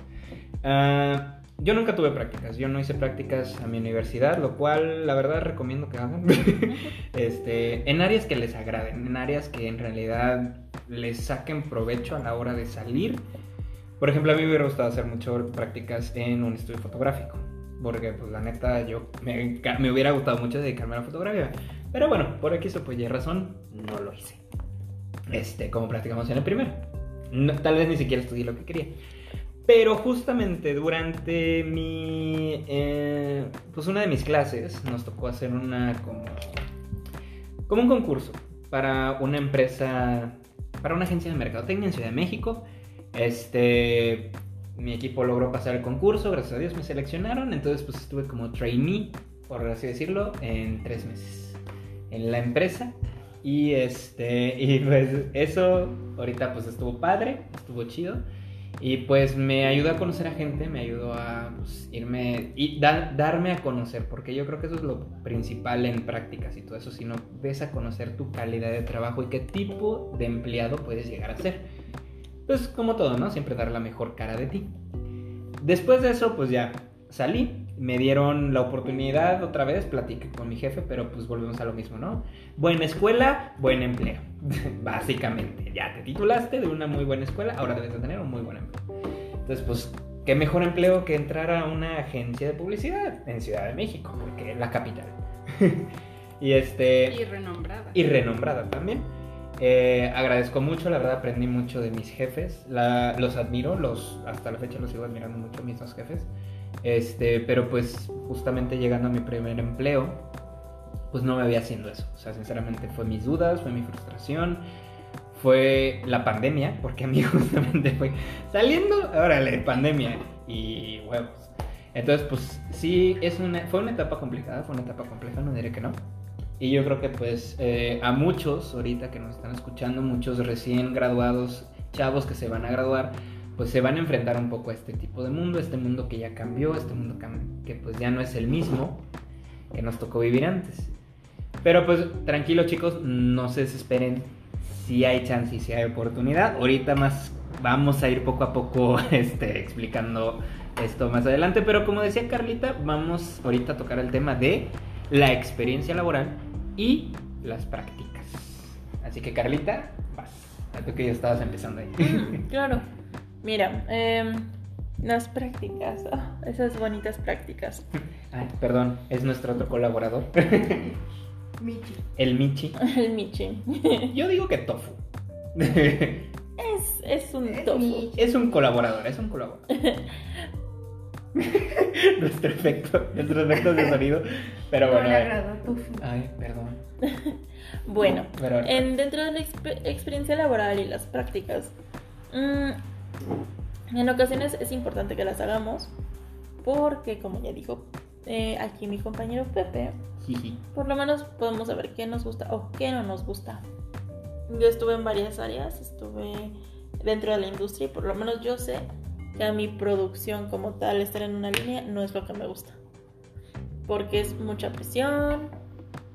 [0.62, 5.16] Ah, yo nunca tuve prácticas, yo no hice prácticas a mi universidad, lo cual la
[5.16, 6.26] verdad recomiendo que hagan.
[7.14, 10.58] este, en áreas que les agraden, en áreas que en realidad
[10.90, 13.16] les saquen provecho a la hora de salir.
[14.00, 17.38] Por ejemplo, a mí me hubiera gustado hacer mucho prácticas en un estudio fotográfico.
[17.82, 21.52] Porque, pues, la neta, yo me, me hubiera gustado mucho dedicarme a la fotografía.
[21.92, 24.36] Pero bueno, por X o por Y razón, no lo hice.
[25.32, 26.72] Este, como practicamos en el primero.
[27.32, 28.88] No- tal vez ni siquiera estudié lo que quería.
[29.66, 32.66] Pero justamente durante mi.
[32.68, 36.26] eh, pues una de mis clases nos tocó hacer una como.
[37.68, 38.32] como un concurso
[38.70, 40.34] para una empresa.
[40.82, 42.64] para una agencia de mercadotecnia en Ciudad de México.
[43.14, 44.32] Este.
[44.78, 47.54] Mi equipo logró pasar el concurso, gracias a Dios me seleccionaron.
[47.54, 49.12] Entonces, pues estuve como trainee,
[49.48, 51.46] por así decirlo, en tres meses
[52.16, 52.94] en la empresa.
[53.44, 58.18] Y este, y pues eso ahorita pues estuvo padre, estuvo chido.
[58.82, 63.14] Y pues me ayudó a conocer a gente, me ayudó a pues, irme y da-
[63.16, 66.78] darme a conocer, porque yo creo que eso es lo principal en prácticas y todo
[66.78, 71.10] eso, sino ves a conocer tu calidad de trabajo y qué tipo de empleado puedes
[71.10, 71.62] llegar a ser.
[72.48, 73.32] Pues como todo, ¿no?
[73.32, 74.68] Siempre dar la mejor cara de ti.
[75.64, 76.72] Después de eso, pues ya
[77.10, 81.66] salí, me dieron la oportunidad otra vez, platiqué con mi jefe, pero pues volvemos a
[81.66, 82.24] lo mismo, ¿no?
[82.58, 84.20] Buena escuela, buen empleo.
[84.84, 88.42] Básicamente, ya te titulaste de una muy buena escuela, ahora debes de tener un muy
[88.42, 88.84] buen empleo.
[89.34, 89.94] Entonces, pues,
[90.26, 94.52] qué mejor empleo que entrar a una agencia de publicidad en Ciudad de México, porque
[94.54, 95.06] es la capital.
[96.42, 97.92] y este Y renombrada.
[97.94, 99.02] y renombrada también.
[99.62, 104.52] Eh, agradezco mucho, la verdad aprendí mucho de mis jefes, la- los admiro, los, hasta
[104.52, 106.26] la fecha los sigo admirando mucho mis dos jefes.
[106.84, 110.10] Este, pero pues justamente llegando a mi primer empleo,
[111.12, 112.06] pues no me había haciendo eso.
[112.14, 114.60] O sea, sinceramente fue mis dudas, fue mi frustración,
[115.42, 118.12] fue la pandemia, porque a mí justamente fue
[118.52, 121.50] saliendo, órale, pandemia y huevos.
[121.94, 125.72] Entonces, pues sí, es una, fue una etapa complicada, fue una etapa compleja, no diré
[125.72, 125.92] que no.
[126.60, 130.94] Y yo creo que pues eh, a muchos ahorita que nos están escuchando, muchos recién
[130.94, 133.12] graduados, chavos que se van a graduar,
[133.58, 136.18] pues se van a enfrentar un poco a este tipo de mundo, este mundo que
[136.18, 137.16] ya cambió, este mundo
[137.66, 139.00] que pues ya no es el mismo
[139.74, 140.90] que nos tocó vivir antes.
[141.64, 144.24] Pero pues tranquilos chicos, no se desesperen,
[144.86, 146.56] si hay chance y si hay oportunidad.
[146.58, 150.40] Ahorita más vamos a ir poco a poco este, explicando
[150.84, 154.68] esto más adelante, pero como decía Carlita, vamos ahorita a tocar el tema de
[155.10, 156.30] la experiencia laboral
[156.76, 157.14] y
[157.44, 158.26] las prácticas.
[159.06, 160.32] Así que Carlita, vas.
[160.86, 161.88] Tú que ya estabas empezando ahí.
[161.98, 162.82] Mm, claro.
[163.46, 164.36] Mira, em,
[165.02, 167.86] las prácticas, ah, esas bonitas prácticas.
[168.34, 170.26] Ay, perdón, es nuestro otro colaborador.
[171.62, 171.94] Michi.
[172.18, 172.74] El Michi.
[172.98, 173.62] El Michi.
[174.14, 174.92] Yo digo que Tofu.
[175.58, 177.80] Es, es un Es tofu.
[177.80, 178.12] Michi.
[178.22, 179.68] Es un colaborador, es un colaborador.
[182.20, 184.22] nuestro efecto, nuestros efectos de sonido.
[184.72, 185.10] Pero No bueno.
[185.10, 185.22] ver.
[185.22, 186.76] agradó tu Ay, perdón.
[187.88, 191.72] Bueno, Pero- en, dentro de la exper- experiencia laboral y las prácticas,
[192.34, 192.72] mm,
[193.94, 195.90] en ocasiones es importante que las hagamos
[196.64, 197.86] porque, como ya dijo
[198.26, 199.92] eh, aquí mi compañero Pepe,
[200.74, 203.62] por lo menos podemos saber qué nos gusta o qué no nos gusta.
[204.60, 206.52] Yo estuve en varias áreas, estuve
[207.04, 208.80] dentro de la industria y por lo menos yo sé
[209.38, 212.48] que a mi producción como tal, estar en una línea, no es lo que me
[212.48, 212.74] gusta.
[213.86, 215.50] Porque es mucha presión.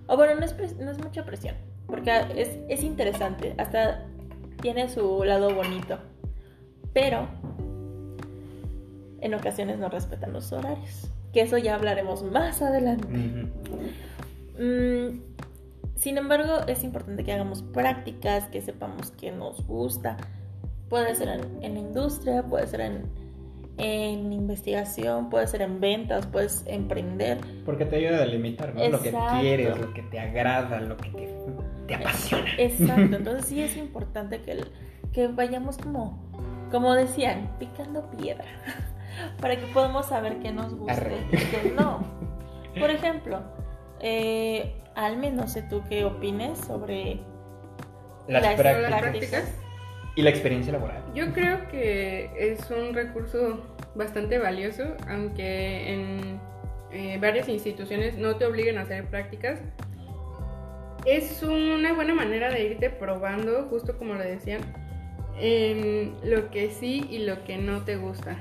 [0.06, 1.54] O bueno, no es, no es mucha presión.
[1.86, 3.54] Porque es, es interesante.
[3.58, 4.06] Hasta
[4.60, 5.98] tiene su lado bonito.
[6.92, 7.29] Pero
[9.20, 11.11] en ocasiones no respetan los horarios.
[11.33, 13.07] Que eso ya hablaremos más adelante.
[14.59, 15.20] Mm,
[15.96, 20.16] sin embargo, es importante que hagamos prácticas, que sepamos qué nos gusta.
[20.88, 23.03] Puede ser en, en industria, puede ser en,
[23.79, 27.38] en investigación, puede ser en ventas, puedes emprender.
[27.64, 28.88] Porque te ayuda a delimitar, ¿no?
[28.88, 31.29] Lo que quieres, lo que te agrada, lo que te,
[31.87, 32.50] te apasiona.
[32.59, 34.66] Exacto, entonces sí es importante que, el-
[35.12, 36.29] que vayamos como,
[36.70, 38.44] como decían, picando piedra,
[39.40, 41.16] para que podamos saber qué nos gusta Arre.
[41.33, 42.04] y qué no.
[42.78, 43.40] Por ejemplo,
[44.00, 47.20] eh, Alme, no sé tú qué opines sobre
[48.28, 48.90] Las Las- prácticas.
[48.90, 49.54] Las prácticas.
[50.16, 51.02] Y la experiencia laboral.
[51.14, 53.61] Yo creo que es un recurso
[53.94, 56.40] bastante valioso, aunque en
[56.90, 59.61] eh, varias instituciones no te obliguen a hacer prácticas.
[61.06, 64.61] Es una buena manera de irte probando, justo como lo decían,
[65.40, 68.37] en lo que sí y lo que no te gusta.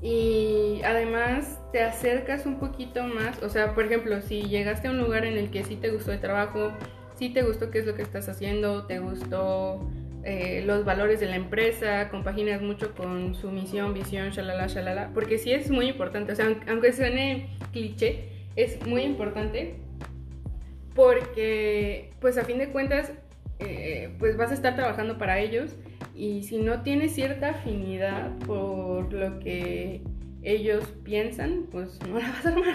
[0.00, 4.98] Y además te acercas un poquito más, o sea, por ejemplo, si llegaste a un
[4.98, 6.72] lugar en el que sí te gustó el trabajo,
[7.16, 9.88] sí te gustó qué es lo que estás haciendo, te gustó
[10.24, 15.38] eh, los valores de la empresa, compaginas mucho con su misión, visión, shalala, shalala, porque
[15.38, 19.76] sí es muy importante, o sea, aunque- suene cliché, es muy importante
[20.94, 23.12] porque, pues a fin de cuentas,
[23.62, 25.76] eh, pues vas a estar trabajando para ellos
[26.14, 30.02] y si no tienes cierta afinidad por lo que
[30.42, 32.74] ellos piensan, pues no la vas a armar.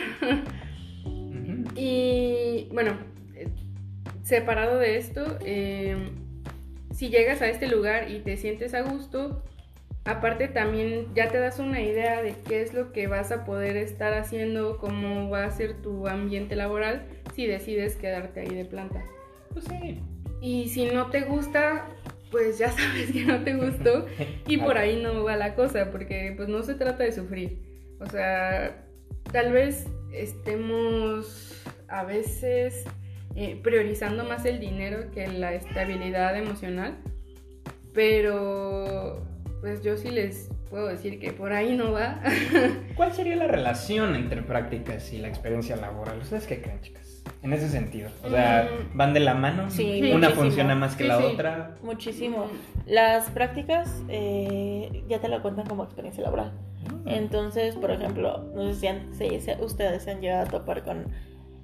[1.76, 2.98] Y bueno,
[3.36, 3.50] eh,
[4.24, 6.10] separado de esto, eh,
[6.92, 9.44] si llegas a este lugar y te sientes a gusto,
[10.06, 13.78] aparte también ya te das una idea de qué es lo que vas a poder
[13.78, 19.04] estar haciendo, cómo va a ser tu ambiente laboral si decides quedarte ahí de planta.
[19.54, 20.02] Pues sí.
[20.42, 21.88] Y si no te gusta,
[22.32, 24.06] pues ya sabes que no te gustó
[24.48, 27.62] y por ahí no va la cosa, porque pues no se trata de sufrir.
[28.00, 28.86] O sea,
[29.32, 31.54] tal vez estemos
[31.88, 32.86] a veces
[33.36, 36.98] eh, priorizando más el dinero que la estabilidad emocional,
[37.94, 39.26] pero
[39.62, 42.22] pues yo sí les puedo decir que por ahí no va.
[42.96, 46.20] ¿Cuál sería la relación entre prácticas y la experiencia laboral?
[46.20, 47.17] ¿Ustedes qué creen, chicas?
[47.44, 48.10] En ese sentido.
[48.24, 48.98] O sea, Mm.
[48.98, 49.70] ¿van de la mano?
[49.70, 50.42] Sí, Una muchísimo.
[50.44, 51.24] funciona más que Sí, la sí.
[51.26, 51.76] otra.
[51.84, 52.48] muchísimo.
[52.86, 56.52] Las prácticas eh, ya te lo cuentan como experiencia laboral.
[57.06, 60.84] Entonces, por ejemplo, no sé si, han- si- si ustedes se han llegado a topar
[60.84, 61.06] con...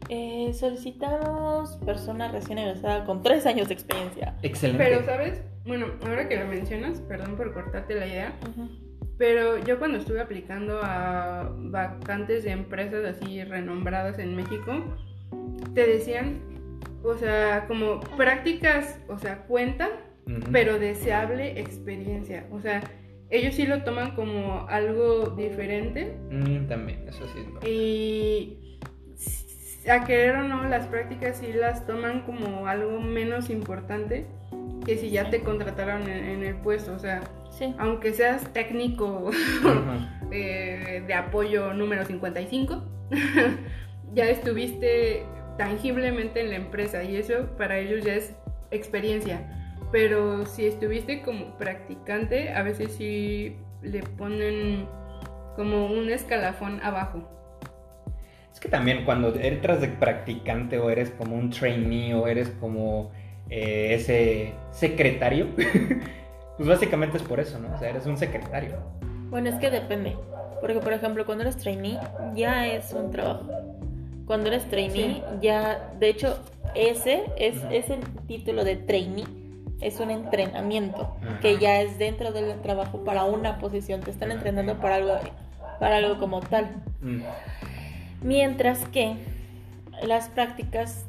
[0.09, 4.35] eh, solicitamos persona recién egresada con tres años de experiencia.
[4.41, 4.83] Excelente.
[4.83, 5.41] Pero, ¿sabes?
[5.65, 8.33] Bueno, ahora que lo mencionas, perdón por cortarte la idea.
[9.17, 14.73] Pero yo cuando estuve aplicando a vacantes de empresas así renombradas en México,
[15.73, 16.39] te decían,
[17.03, 19.89] o sea, como prácticas, o sea, cuenta,
[20.27, 20.39] Ujú.
[20.51, 22.45] pero deseable experiencia.
[22.51, 22.81] O sea,
[23.29, 27.67] ellos sí lo toman como algo diferente Mm, también, eso sí es verdad.
[27.67, 28.79] y
[29.89, 34.25] a querer o no, las prácticas sí las toman como algo menos importante
[34.85, 36.93] que si ya te contrataron en, en el puesto.
[36.93, 37.73] O sea, Sí.
[37.77, 39.33] aunque seas técnico Ujú.
[40.31, 42.81] eh, de apoyo número 55.
[44.13, 45.25] ya estuviste
[45.57, 48.35] tangiblemente en la empresa y eso para ellos ya es
[48.71, 49.49] experiencia.
[49.91, 54.87] Pero si estuviste como practicante, a veces sí le ponen
[55.55, 57.29] como un escalafón abajo.
[58.51, 63.11] Es que también cuando entras de practicante o eres como un trainee o eres como
[63.49, 65.47] eh, ese secretario,
[66.57, 67.73] pues básicamente es por eso, ¿no?
[67.75, 68.77] O sea, eres un secretario.
[69.29, 70.15] Bueno, es que depende.
[70.61, 71.99] Porque, por ejemplo, cuando eres trainee,
[72.35, 73.45] ya es un trabajo.
[74.33, 76.39] Cuando eres trainee, ya, de hecho,
[76.73, 79.25] ese es, es el título de trainee,
[79.79, 84.01] es un entrenamiento que ya es dentro del trabajo para una posición.
[84.01, 85.13] Te están entrenando para algo,
[85.79, 86.81] para algo como tal.
[87.01, 87.21] Mm.
[88.23, 89.17] Mientras que
[90.01, 91.05] las prácticas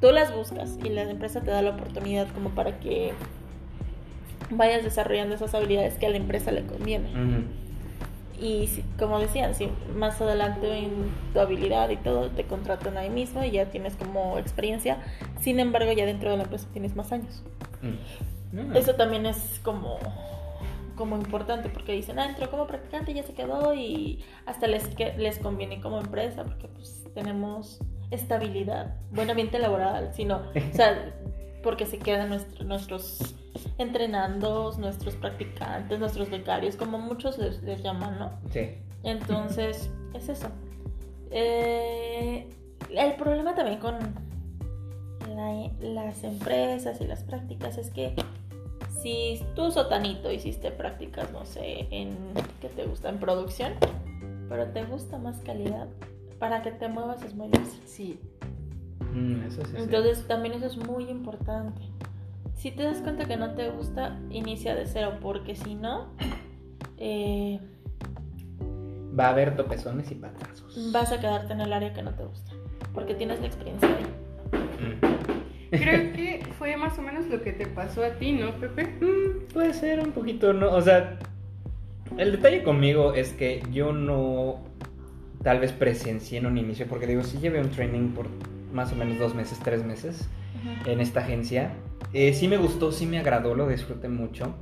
[0.00, 3.12] tú las buscas y la empresa te da la oportunidad como para que
[4.48, 7.10] vayas desarrollando esas habilidades que a la empresa le conviene.
[8.42, 13.44] Y como decían, si más adelante en tu habilidad y todo te contratan ahí mismo
[13.44, 14.98] y ya tienes como experiencia,
[15.40, 17.44] sin embargo ya dentro de la empresa tienes más años.
[17.82, 18.76] Mm.
[18.76, 19.98] Eso también es como
[20.96, 24.86] como importante porque dicen, ah, entró como practicante y ya se quedó y hasta les,
[24.88, 31.14] que, les conviene como empresa porque pues tenemos estabilidad, buen ambiente laboral, sino, o sea,
[31.62, 32.28] porque se quedan
[32.64, 33.34] nuestros
[33.78, 38.32] entrenandos, nuestros practicantes, nuestros becarios, como muchos les, llaman, ¿no?
[38.50, 38.76] Sí.
[39.02, 40.48] Entonces, es eso.
[41.30, 42.48] Eh,
[42.90, 43.96] el problema también con
[45.80, 48.14] las empresas y las prácticas es que
[49.00, 52.16] si tú, Sotanito, hiciste prácticas, no sé, en,
[52.60, 53.08] ¿qué te gusta?
[53.08, 53.72] En producción,
[54.48, 55.88] pero te gusta más calidad,
[56.38, 57.80] para que te muevas es muy difícil.
[57.86, 58.20] Sí.
[59.12, 59.42] Mm,
[59.76, 61.82] Entonces, también eso es muy importante.
[62.56, 66.08] Si te das cuenta que no te gusta, inicia de cero, porque si no,
[66.96, 67.60] eh,
[69.18, 70.92] va a haber topezones y patazos.
[70.92, 72.52] Vas a quedarte en el área que no te gusta,
[72.94, 74.04] porque tienes la experiencia ahí.
[74.80, 75.76] Mm.
[75.76, 78.84] Creo que fue más o menos lo que te pasó a ti, ¿no, Pepe?
[79.00, 80.70] Mm, puede ser un poquito, ¿no?
[80.70, 81.18] O sea,
[82.16, 84.60] el detalle conmigo es que yo no
[85.42, 88.26] tal vez presencié en un inicio, porque digo, sí llevé un training por
[88.72, 90.28] más o menos dos meses, tres meses
[90.86, 91.72] en esta agencia.
[92.12, 94.54] Eh, sí me gustó, sí me agradó, lo disfruté mucho,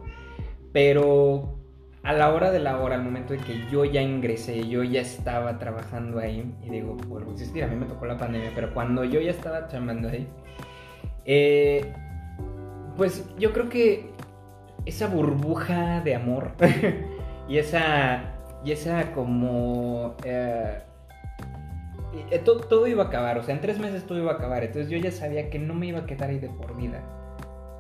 [0.73, 1.57] pero
[2.03, 5.01] a la hora de la hora, al momento de que yo ya ingresé, yo ya
[5.01, 8.73] estaba trabajando ahí, y digo, vuelvo a insistir, a mí me tocó la pandemia, pero
[8.73, 10.27] cuando yo ya estaba trabajando ahí,
[11.25, 11.93] eh,
[12.97, 14.11] pues yo creo que
[14.87, 16.53] esa burbuja de amor
[17.49, 18.23] y esa,
[18.65, 20.17] y esa como...
[20.25, 20.83] Eh,
[22.45, 24.91] todo, todo, iba a acabar, o sea, en tres meses todo iba a acabar, entonces
[24.91, 27.03] yo ya sabía que no me iba a quedar ahí de por vida.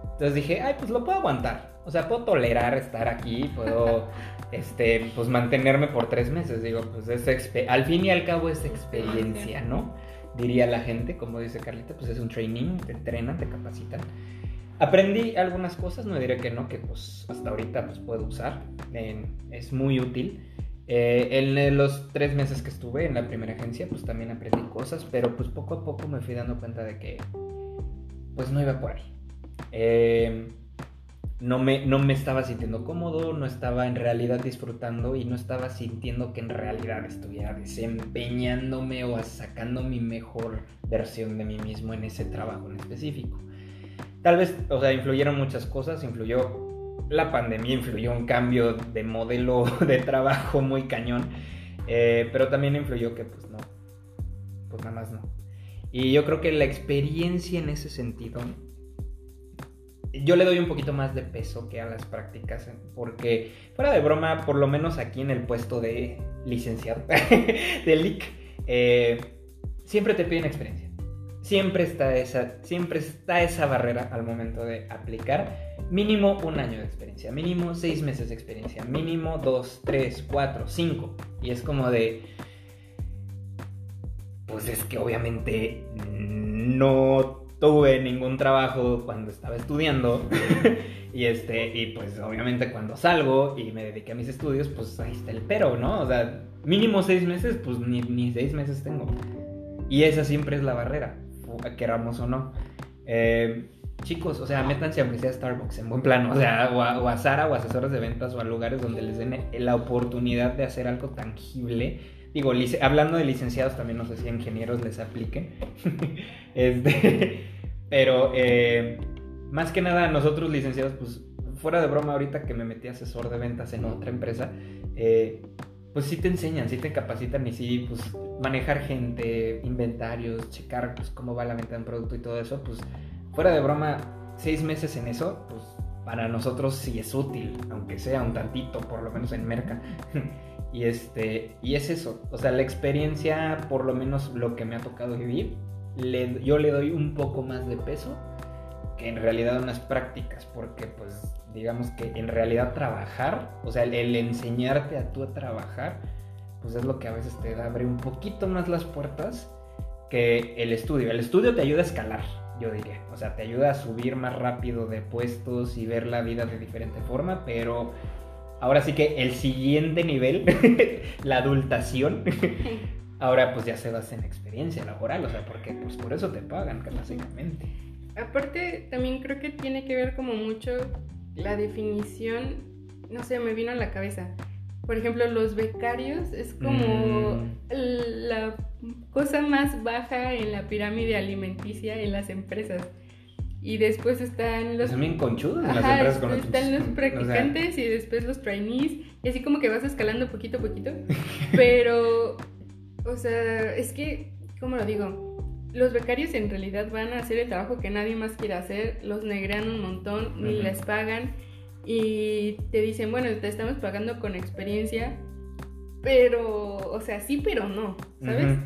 [0.03, 4.09] Entonces dije, ay, pues lo puedo aguantar, o sea, puedo tolerar estar aquí, puedo,
[4.53, 8.64] este, pues mantenerme por tres meses, digo, pues es al fin y al cabo es
[8.64, 9.95] experiencia, ¿no?
[10.37, 14.01] Diría la gente, como dice Carlita, pues es un training, te entrenan, te capacitan.
[14.79, 18.62] Aprendí algunas cosas, no diré que no, que pues hasta ahorita pues puedo usar,
[19.51, 20.40] es muy útil.
[20.92, 25.07] Eh, en los tres meses que estuve en la primera agencia, pues también aprendí cosas,
[25.09, 27.16] pero pues poco a poco me fui dando cuenta de que
[28.35, 29.14] pues no iba por ahí.
[29.70, 30.48] Eh,
[31.38, 35.70] no, me, no me estaba sintiendo cómodo, no estaba en realidad disfrutando y no estaba
[35.70, 42.03] sintiendo que en realidad estuviera desempeñándome o sacando mi mejor versión de mí mismo en
[42.03, 43.38] ese trabajo en específico.
[44.22, 49.65] Tal vez, o sea, influyeron muchas cosas, influyó la pandemia influyó un cambio de modelo
[49.87, 51.29] de trabajo muy cañón,
[51.87, 53.59] eh, pero también influyó que pues no,
[54.69, 55.23] pues nada más no.
[55.93, 58.41] Y yo creo que la experiencia en ese sentido,
[60.13, 64.01] yo le doy un poquito más de peso que a las prácticas, porque fuera de
[64.01, 68.25] broma, por lo menos aquí en el puesto de licenciado, de LIC,
[68.67, 69.21] eh,
[69.85, 70.89] siempre te piden experiencia.
[71.51, 75.75] Siempre está, esa, siempre está esa barrera al momento de aplicar.
[75.91, 81.17] Mínimo un año de experiencia, mínimo seis meses de experiencia, mínimo dos, tres, cuatro, cinco.
[81.43, 82.23] Y es como de,
[84.47, 85.83] pues es que obviamente
[86.16, 90.22] no tuve ningún trabajo cuando estaba estudiando.
[91.12, 95.11] Y este y pues obviamente cuando salgo y me dediqué a mis estudios pues ahí
[95.11, 99.09] está el pero no o sea mínimo seis meses pues ni, ni seis meses tengo.
[99.89, 101.16] Y esa siempre es la barrera
[101.76, 102.53] queramos o no
[103.07, 103.64] eh,
[104.05, 107.48] chicos, o sea, métanse aunque sea Starbucks en buen plano, o sea, o a, Sara
[107.48, 111.09] o asesores de ventas o a lugares donde les den la oportunidad de hacer algo
[111.11, 112.01] tangible.
[112.32, 115.51] Digo, hablando de licenciados, también no sé si a ingenieros les apliquen.
[116.55, 117.46] este,
[117.88, 119.01] pero eh,
[119.51, 121.22] más que nada, nosotros licenciados, pues
[121.57, 124.53] fuera de broma, ahorita que me metí asesor de ventas en otra empresa,
[124.96, 125.42] eh,
[125.93, 128.01] pues sí te enseñan, sí te capacitan y sí, pues
[128.43, 132.62] manejar gente, inventarios, checar pues cómo va la venta de un producto y todo eso,
[132.62, 132.78] pues
[133.32, 133.99] fuera de broma,
[134.36, 135.62] seis meses en eso, pues
[136.05, 139.80] para nosotros sí es útil, aunque sea un tantito, por lo menos en Merca.
[140.72, 144.76] y este, y es eso, o sea, la experiencia, por lo menos lo que me
[144.76, 145.57] ha tocado vivir,
[145.97, 148.16] le- yo le doy un poco más de peso
[148.97, 151.20] que en realidad unas prácticas, porque pues
[151.55, 156.01] digamos que en realidad trabajar, o sea, el, el enseñarte a tú a trabajar,
[156.62, 159.51] pues es lo que a veces te da- abre un poquito más las puertas
[160.11, 161.11] que el estudio.
[161.11, 162.20] El estudio te ayuda a escalar,
[162.61, 163.01] yo diría.
[163.12, 166.59] O sea, te ayuda a subir más rápido de puestos y ver la vida de
[166.59, 167.92] diferente forma, pero
[168.61, 170.44] ahora sí que el siguiente nivel,
[171.24, 172.24] la adultación,
[173.20, 176.40] ahora pues ya se basa en experiencia laboral, o sea, porque pues por eso te
[176.42, 177.66] pagan, básicamente.
[178.16, 180.72] Aparte, también creo que tiene que ver como mucho
[181.35, 182.57] la definición,
[183.11, 184.28] no sé, me vino a la cabeza.
[184.87, 187.51] Por ejemplo, los becarios es como Mm.
[187.70, 188.55] la
[189.12, 192.89] cosa más baja en la pirámide alimenticia en las empresas.
[193.62, 194.91] Y después están los...
[194.91, 197.85] Son bien conchudos en las empresas con los están los pinches- o sea, practicantes y
[197.89, 198.93] después los trainees.
[199.22, 200.93] Y así como que vas escalando poquito a poquito.
[201.55, 202.39] Pero,
[203.05, 205.30] o sea, es que, ¿cómo lo digo?
[205.73, 209.25] Los becarios en realidad van a hacer el trabajo que nadie más quiere hacer, los
[209.25, 211.35] negrean un montón, ni les pagan
[211.85, 215.16] y te dicen, bueno, te estamos pagando con experiencia,
[216.03, 218.59] pero, o sea, sí, pero no, ¿sabes?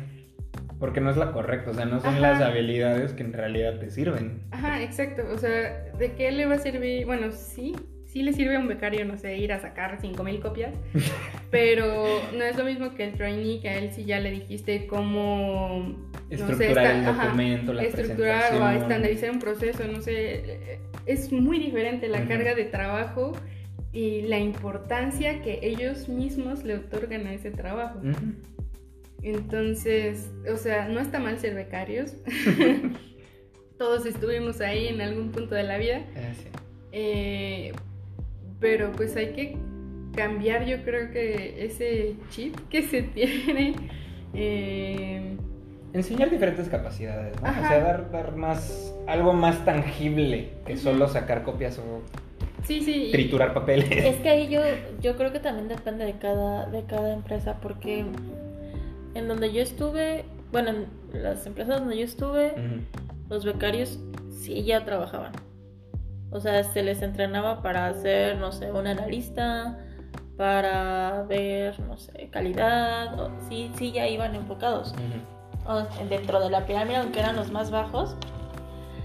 [0.79, 2.19] Porque no es la correcta, o sea, no son Ajá.
[2.19, 4.41] las habilidades que en realidad te sirven.
[4.51, 5.23] Ajá, exacto.
[5.33, 7.05] O sea, ¿de qué le va a servir?
[7.05, 7.73] Bueno, sí,
[8.15, 10.73] sí le sirve a un becario, no sé, ir a sacar 5000 copias,
[11.51, 14.87] pero no es lo mismo que el trainee, que a él sí ya le dijiste
[14.87, 15.97] cómo
[16.29, 20.79] no sé, Estructurar ajá, la estructurar o estandarizar un proceso, no sé.
[21.05, 23.33] Es muy diferente la carga de trabajo
[23.91, 27.99] y la importancia que ellos mismos le otorgan a ese trabajo.
[29.23, 32.15] Entonces, o sea, no está mal ser becarios.
[33.77, 35.97] Todos estuvimos ahí en algún punto de la vida.
[36.15, 36.47] Eh, sí.
[36.93, 37.73] Eh,
[38.59, 39.57] pero pues hay que
[40.15, 43.75] cambiar, yo creo que ese chip que se tiene.
[44.33, 45.35] eh,
[45.93, 47.49] Enseñar diferentes capacidades, ¿no?
[47.49, 52.01] O sea, dar, dar más, algo más tangible que solo sacar copias o
[52.63, 53.05] sí, sí.
[53.07, 53.89] y- triturar papeles.
[53.91, 54.59] Es que ahí yo,
[55.01, 58.03] yo creo que también depende de cada, de cada empresa, porque
[59.13, 62.51] en donde yo estuve, bueno, en las empresas donde yo estuve,
[63.29, 63.97] los becarios
[64.31, 65.31] sí ya trabajaban.
[66.35, 69.77] O sea, se les entrenaba para ser, no sé, un analista,
[70.35, 74.93] para ver, no sé, calidad, o- sí, sí ya iban enfocados.
[75.65, 78.17] O dentro de la pirámide, aunque eran los más bajos,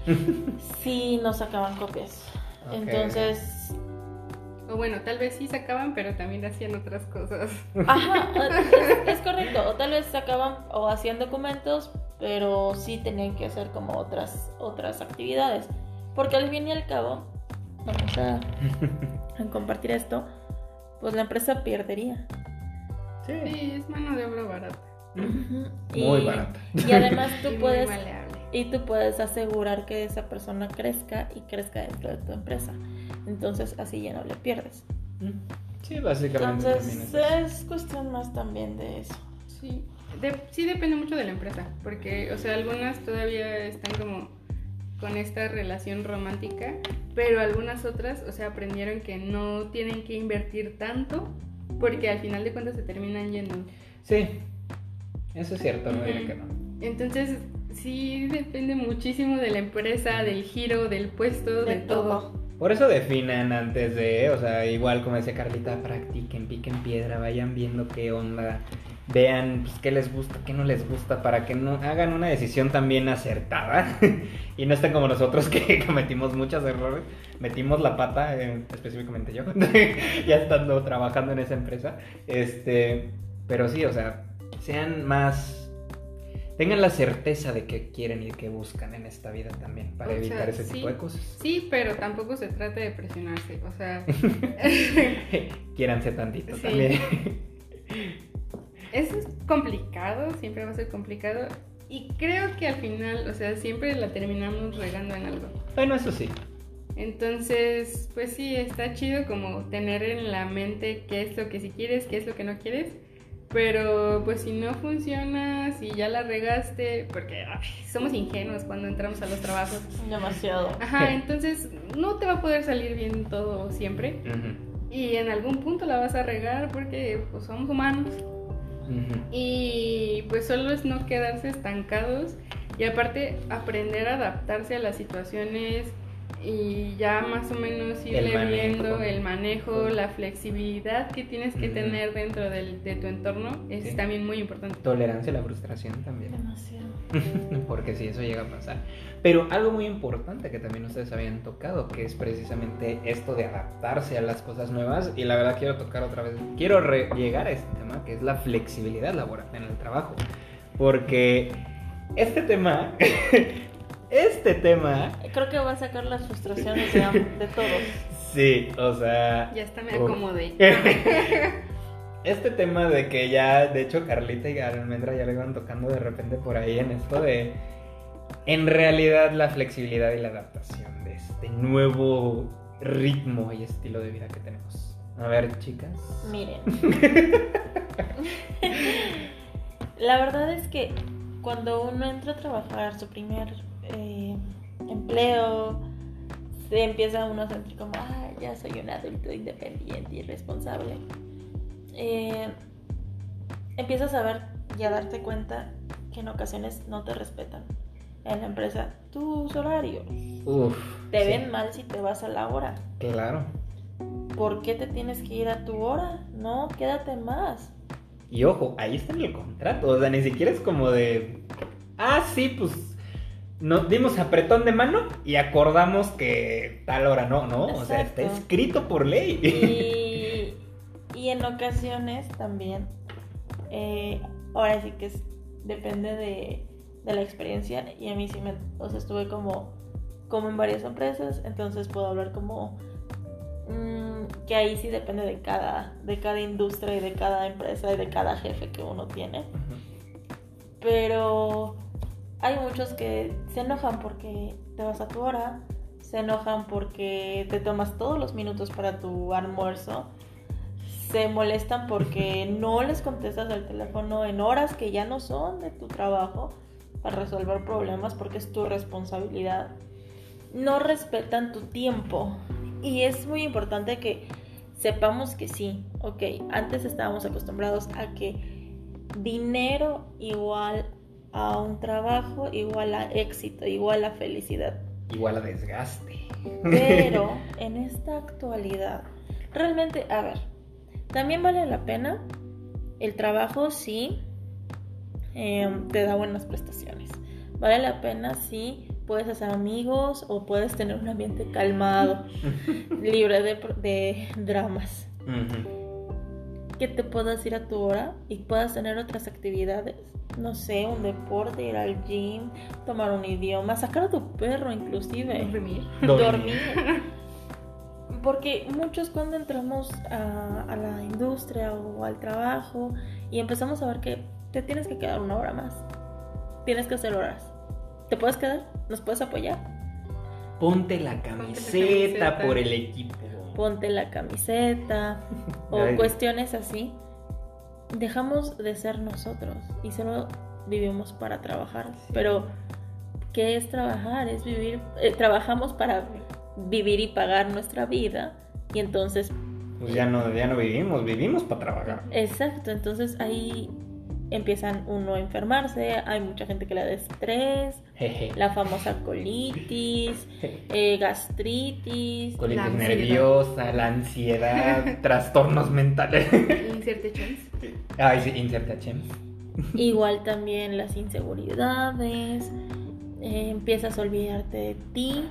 [0.83, 2.21] sí nos sacaban copias.
[2.73, 3.73] Entonces,
[4.69, 7.49] O bueno, tal vez sí sacaban, pero también hacían otras cosas.
[7.87, 8.27] Ajá,
[9.05, 9.69] es, es correcto.
[9.69, 15.01] O tal vez sacaban o hacían documentos, pero sí tenían que hacer como otras, otras
[15.01, 15.67] actividades.
[16.15, 17.25] Porque al fin y al cabo,
[17.85, 18.39] vamos a,
[19.41, 20.25] a compartir esto,
[20.99, 22.27] pues la empresa perdería.
[23.25, 23.33] Sí.
[23.45, 24.79] Sí, es mano de obra barata.
[25.15, 26.59] Muy Y- barata.
[26.75, 27.89] Y además tú puedes,
[28.51, 32.73] y tú puedes asegurar que esa persona crezca y crezca dentro de tu empresa.
[33.27, 34.83] Entonces así ya no le pierdes.
[35.83, 37.45] Sí, básicamente también es Entonces eso.
[37.61, 39.13] es cuestión más también de eso.
[39.47, 39.85] Sí,
[40.19, 44.29] de- sí depende mucho de la empresa, porque, o sea, algunas todavía están como
[45.01, 46.75] con esta relación romántica,
[47.13, 51.27] pero algunas otras, o sea, aprendieron que no tienen que invertir tanto,
[51.79, 53.55] porque al final de cuentas se terminan yendo.
[54.03, 54.27] Sí,
[55.33, 56.45] eso es cierto, no diré que no.
[56.79, 57.37] Entonces,
[57.73, 62.03] sí depende muchísimo de la empresa, del giro, del puesto, de, De todo.
[62.03, 62.41] todo.
[62.59, 67.55] Por eso definan antes de, o sea, igual como decía Carlita, practiquen, piquen piedra, vayan
[67.55, 68.59] viendo qué onda,
[69.07, 72.69] vean pues, qué les gusta, qué no les gusta, para que no hagan una decisión
[72.69, 73.97] también acertada
[74.57, 77.03] y no estén como nosotros que cometimos muchos errores,
[77.39, 79.43] metimos la pata, eh, específicamente yo,
[80.27, 81.97] ya estando trabajando en esa empresa,
[82.27, 83.09] este,
[83.47, 84.23] pero sí, o sea,
[84.59, 85.57] sean más
[86.57, 90.13] tengan la certeza de qué quieren y qué buscan en esta vida también para O
[90.13, 90.73] sea, evitar ese sí.
[90.73, 91.19] tipo de cosas.
[91.41, 94.05] Sí, pero tampoco se trata de presionarse, o sea,
[95.75, 96.61] Quiéranse tantito Sí.
[96.61, 96.99] también.
[98.91, 101.47] Eso es complicado, siempre va a ser complicado.
[101.89, 105.47] Y creo que al final, o sea, siempre la terminamos regando en algo.
[105.75, 106.29] Bueno, eso sí.
[106.95, 111.71] Entonces, pues sí, está chido como tener en la mente qué es lo que sí
[111.71, 112.93] quieres, qué es lo que no quieres.
[113.49, 119.21] Pero pues si no funciona, si ya la regaste, porque ay, somos ingenuos cuando entramos
[119.21, 119.81] a los trabajos.
[120.09, 120.69] Demasiado.
[120.79, 121.67] Ajá, entonces
[121.97, 124.21] no te va a poder salir bien todo siempre.
[124.25, 124.71] Ujú.
[124.89, 128.07] y en algún punto la vas a regar porque pues somos humanos
[129.31, 132.33] Y pues solo es no quedarse estancados
[132.77, 135.87] y aparte aprender a adaptarse a las situaciones
[136.43, 142.13] y ya más o menos irle viendo el manejo, la flexibilidad que tienes que tener
[142.13, 143.95] dentro del- de tu entorno es Sí.
[143.95, 144.75] también muy importante.
[144.81, 146.31] Tolerancia a la frustración también.
[146.31, 146.87] Demasiado.
[147.67, 148.77] Porque sí, eso llega a pasar.
[149.21, 154.17] Pero algo muy importante que también ustedes habían tocado, que es precisamente esto de adaptarse
[154.17, 155.11] a las cosas nuevas.
[155.15, 156.79] Y la verdad quiero tocar otra vez, quiero
[157.15, 160.15] llegar a este tema, que es la flexibilidad laboral en el trabajo.
[160.77, 161.51] Porque
[162.15, 162.93] este tema,
[164.11, 167.69] este tema, Creo que va a sacar las frustraciones de, todos.
[168.33, 169.51] sí, o sea...
[169.55, 170.53] Ya está, me acomodé.
[172.23, 175.97] Este tema de que ya, de hecho, Carlita y Almendra ya le iban tocando de
[175.97, 177.53] repente por ahí en esto de,
[178.45, 182.47] en realidad, la flexibilidad y la adaptación de este nuevo
[182.79, 184.95] ritmo y estilo de vida que tenemos.
[185.19, 185.97] A ver, chicas.
[186.29, 186.61] Miren.
[189.97, 190.91] La verdad es que
[191.41, 193.53] cuando uno entra a trabajar su primer
[193.83, 194.35] eh,
[194.87, 195.79] empleo,
[196.69, 200.97] se empieza uno a sentir como, ah, ya soy un adulto independiente y responsable.
[201.93, 202.47] Eh,
[203.77, 204.41] empiezas a ver
[204.77, 205.71] y a darte cuenta
[206.13, 207.63] que en ocasiones no te respetan
[208.25, 210.05] en la empresa tus horarios.
[210.45, 210.77] Uf.
[211.11, 212.75] Te sí, ven mal si te vas a la hora.
[212.99, 213.43] Claro.
[214.35, 216.25] ¿Por qué te tienes que ir a tu hora?
[216.33, 217.71] No, quédate más.
[218.29, 219.89] Y ojo, ahí está en el contrato.
[219.89, 221.43] O sea, ni siquiera es como de.
[221.97, 222.90] Ah, sí, pues.
[223.61, 227.67] Nos dimos apretón de mano y acordamos que tal hora no, ¿no?
[227.67, 229.39] O sea, está escrito por ley.
[229.43, 230.55] Y,
[231.19, 232.87] y en ocasiones también,
[233.69, 234.19] eh,
[234.55, 235.23] ahora sí que es,
[235.63, 236.65] depende de,
[237.03, 237.85] de la experiencia.
[237.99, 239.71] Y a mí sí me, o sea, estuve como,
[240.27, 242.79] como en varias empresas, entonces puedo hablar como
[243.69, 247.97] mm, que ahí sí depende de cada, de cada industria y de cada empresa y
[247.97, 249.43] de cada jefe que uno tiene.
[250.79, 251.75] Pero
[252.41, 255.61] hay muchos que se enojan porque te vas a tu hora,
[256.01, 260.07] se enojan porque te tomas todos los minutos para tu almuerzo,
[261.11, 265.69] se molestan porque no les contestas el teléfono en horas que ya no son de
[265.69, 266.49] tu trabajo
[267.01, 269.69] para resolver problemas porque es tu responsabilidad.
[270.53, 272.37] No respetan tu tiempo
[272.81, 274.27] y es muy importante que
[274.77, 278.35] sepamos que sí, ok, antes estábamos acostumbrados a que
[279.17, 280.85] dinero igual
[281.33, 284.81] a un trabajo, igual a éxito, igual a felicidad.
[285.13, 286.27] Igual a desgaste.
[286.63, 289.03] Pero en esta actualidad,
[289.53, 290.37] realmente, a ver,
[291.07, 292.21] también vale la pena.
[292.99, 294.21] El trabajo sí
[295.33, 297.09] eh, te da buenas prestaciones.
[297.59, 302.25] Vale la pena si puedes hacer amigos o puedes tener un ambiente calmado,
[303.01, 305.07] libre de, dramas.
[306.81, 309.93] Que te puedas ir a tu hora y puedas tener otras actividades.
[310.39, 312.49] No sé, un deporte, ir al gym,
[312.87, 315.45] tomar un idioma, sacar a tu perro inclusive.
[315.45, 315.83] Dormir.
[316.01, 316.55] dormir.
[318.23, 322.95] Porque muchos cuando entramos a, a la industria o al trabajo
[323.29, 325.75] y empezamos a ver que te tienes que quedar una hora más.
[326.65, 327.43] Tienes que hacer horas.
[328.09, 328.65] ¿Te puedes quedar?
[328.89, 329.59] ¿Nos puedes apoyar?
[330.59, 332.41] Ponte la camiseta camiseta.
[332.47, 333.15] por el equipo.
[333.55, 335.19] Ponte la camiseta
[335.71, 335.95] o Ay.
[335.95, 336.93] cuestiones así.
[337.97, 340.27] Dejamos de ser nosotros y solo
[340.67, 341.87] vivimos para trabajar.
[342.13, 342.45] Pero,
[343.33, 344.29] ¿qué es trabajar?
[344.29, 344.79] Es vivir.
[345.01, 346.05] eh, trabajamos para
[346.69, 348.33] vivir y pagar nuestra vida
[348.73, 349.31] y entonces
[349.79, 352.03] Pues ya no, ya no vivimos, vivimos para trabajar.
[352.11, 353.69] Exacto, entonces ahí
[354.29, 358.31] empiezan uno a enfermarse, hay mucha gente que le da estrés, Jeje.
[358.35, 366.27] la famosa colitis, eh, gastritis, Colitis La nerviosa, la ansiedad, trastornos mentales.
[366.73, 367.43] Inserte chance.
[367.99, 368.49] Ay, sí,
[368.79, 369.05] Chems.
[369.75, 372.51] igual también las inseguridades,
[373.21, 375.25] eh, empiezas a olvidarte de ti.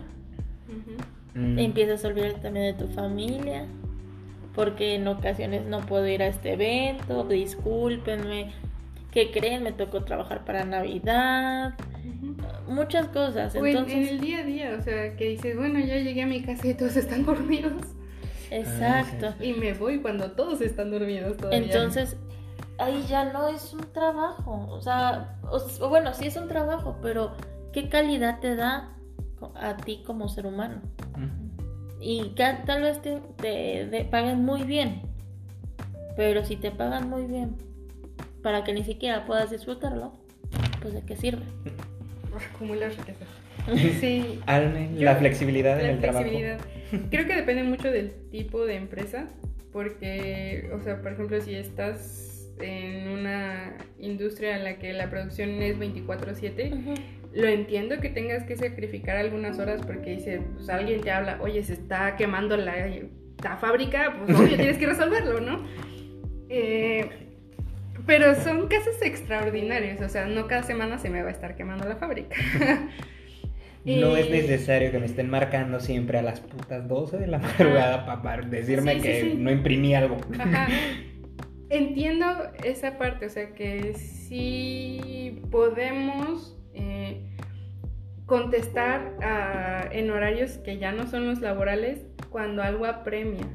[1.35, 1.59] Mm.
[1.59, 3.67] empiezas a olvidarte también de tu familia,
[4.55, 8.53] porque en ocasiones no puedo ir a este evento, discúlpenme,
[9.11, 9.65] ¿qué creen?
[9.65, 11.75] Me tocó trabajar para Navidad.
[12.71, 14.11] Muchas cosas, O en- en entonces...
[14.13, 16.75] el día a día, o sea, que dices, bueno, ya llegué a mi casa y
[16.75, 17.83] todos están dormidos.
[18.51, 19.35] Exacto.
[19.41, 21.59] Y me voy cuando todos están dormidos todavía.
[21.59, 22.17] Entonces,
[22.79, 24.67] ahí ya no es un trabajo.
[24.71, 27.33] O sea, o, bueno, sí es un trabajo, pero
[27.73, 28.97] ¿qué calidad te da
[29.55, 30.81] a ti como ser humano?
[32.01, 35.03] Y que tal vez te, te- te paguen muy bien,
[36.17, 37.57] pero si te pagan muy bien
[38.43, 40.13] para que ni siquiera puedas disfrutarlo,
[40.81, 41.45] pues de qué sirve.
[42.35, 43.25] Acumular riqueza.
[44.01, 44.41] Sí.
[44.97, 46.25] La flexibilidad en La el trabajo.
[46.25, 46.61] flexibilidad.
[47.11, 49.29] Creo que depende mucho del tipo de empresa,
[49.73, 55.63] porque, o sea, por ejemplo, si estás en una industria en la que la producción
[55.63, 56.99] es 24/7,
[57.33, 61.63] lo entiendo que tengas que sacrificar algunas horas porque dice, pues alguien te habla, oye,
[61.63, 62.75] se está quemando la,
[63.43, 65.65] la fábrica, pues obvio tienes que resolverlo, ¿no?
[66.49, 67.09] Eh,
[68.07, 71.89] pero son casos extraordinarios, o sea, no cada semana se me va a estar quemando
[71.89, 72.37] la fábrica.
[73.85, 78.23] No es necesario que me estén marcando siempre a las putas 12 de la madrugada
[78.23, 80.19] para decirme que no imprimí algo.
[80.39, 80.69] Ajá.
[81.71, 82.27] Entiendo
[82.65, 87.25] esa parte, o sea que sí podemos eh,
[88.27, 89.15] contestar
[89.93, 93.47] en horarios que ya no son los laborales cuando algo apremia.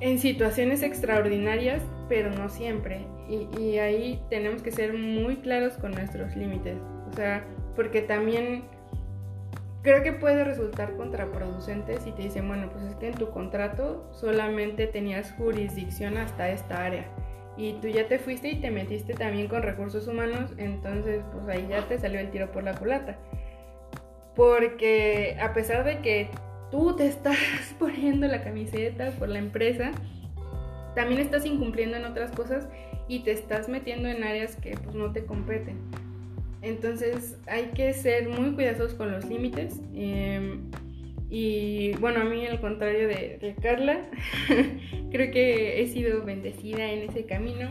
[0.00, 3.06] En situaciones extraordinarias, pero no siempre.
[3.28, 6.76] Y, ahí tenemos que ser muy claros con nuestros límites.
[7.10, 8.64] O sea, porque también
[9.82, 14.08] creo que puede resultar contraproducente si te dicen, bueno, pues es que en tu contrato
[14.12, 17.06] solamente tenías jurisdicción hasta esta área.
[17.56, 21.66] Y tú ya te fuiste y te metiste también con recursos humanos, entonces pues ahí
[21.68, 23.16] ya te salió el tiro por la culata.
[24.34, 26.28] Porque a pesar de que
[26.74, 27.38] tú te estás
[27.78, 29.92] poniendo la camiseta por la empresa,
[30.96, 32.68] también estás incumpliendo en otras cosas
[33.06, 35.76] y te estás metiendo en áreas que pues no te competen.
[36.62, 39.80] Entonces hay que ser muy cuidadosos con los límites.
[39.94, 40.62] Em,
[41.30, 44.00] y bueno, a mí al contrario de, Carla,
[45.12, 47.70] creo que he sido bendecida en ese camino.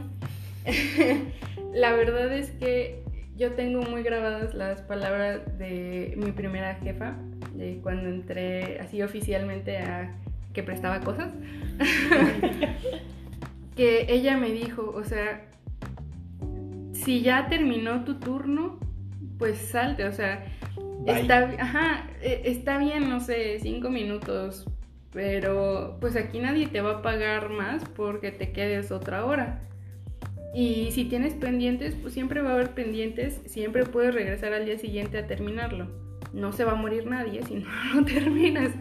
[1.74, 3.04] La verdad es que
[3.36, 7.18] yo tengo muy grabadas las palabras de mi primera jefa,
[7.54, 10.14] de cuando entré así oficialmente a
[10.54, 11.32] que prestaba cosas.
[13.76, 15.46] que ella me dijo, o sea,
[16.94, 18.80] si ya terminó tu turno,
[19.38, 20.46] pues salte, o sea,
[21.06, 24.66] está, ajá, e, está bien, no sé, cinco minutos,
[25.12, 29.62] pero pues aquí nadie te va a pagar más porque te quedes otra hora.
[30.56, 34.78] Y si tienes pendientes, pues siempre va a haber pendientes, siempre puedes regresar al día
[34.78, 36.03] siguiente a terminarlo.
[36.34, 38.72] No se va a morir nadie si no lo terminas.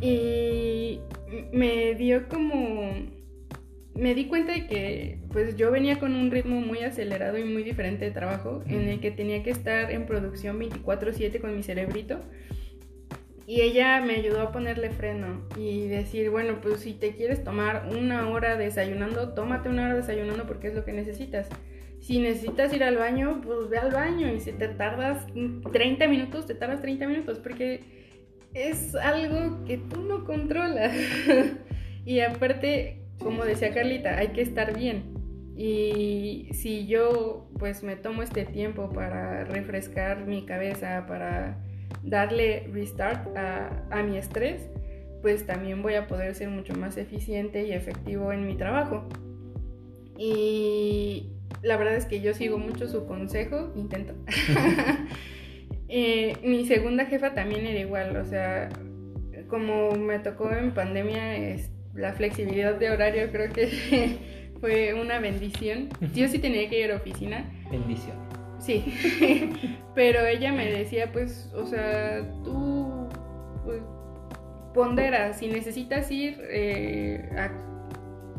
[0.00, 1.00] Y
[1.52, 2.92] me dio como
[3.94, 7.62] me di cuenta de que pues yo venía con un ritmo muy acelerado y muy
[7.62, 12.20] diferente de trabajo en el que tenía que estar en producción 24/7 con mi cerebrito
[13.46, 17.88] y ella me ayudó a ponerle freno y decir, bueno, pues si te quieres tomar
[17.94, 21.48] una hora desayunando, tómate una hora desayunando porque es lo que necesitas.
[22.02, 25.24] Si necesitas ir al baño, pues ve al baño y si te tardas
[25.72, 27.80] 30 minutos, te tardas 30 minutos porque
[28.52, 30.94] es algo que tú no controlas.
[32.04, 35.14] y aparte como decía Carlita, hay que estar bien.
[35.56, 41.58] Y si yo pues me tomo este tiempo para refrescar mi cabeza, para
[42.02, 44.68] darle restart a, mi estrés,
[45.20, 49.08] pues también voy a poder ser mucho más eficiente y efectivo en mi trabajo.
[50.18, 51.31] Y
[51.62, 54.14] la verdad es que yo sigo mucho su consejo, intento.
[55.94, 58.70] Eh, mi segunda jefa también era igual, o sea,
[59.48, 64.18] como me tocó en pandemia, este, la flexibilidad de horario creo que
[64.60, 65.88] fue una bendición.
[66.14, 67.44] Yo sí tenía que ir a oficina.
[67.70, 68.16] Bendición.
[68.58, 68.94] Sí,
[69.94, 73.08] pero ella me decía, pues, o sea, tú
[73.64, 73.82] pues,
[74.72, 77.50] pondera, si necesitas ir eh, a,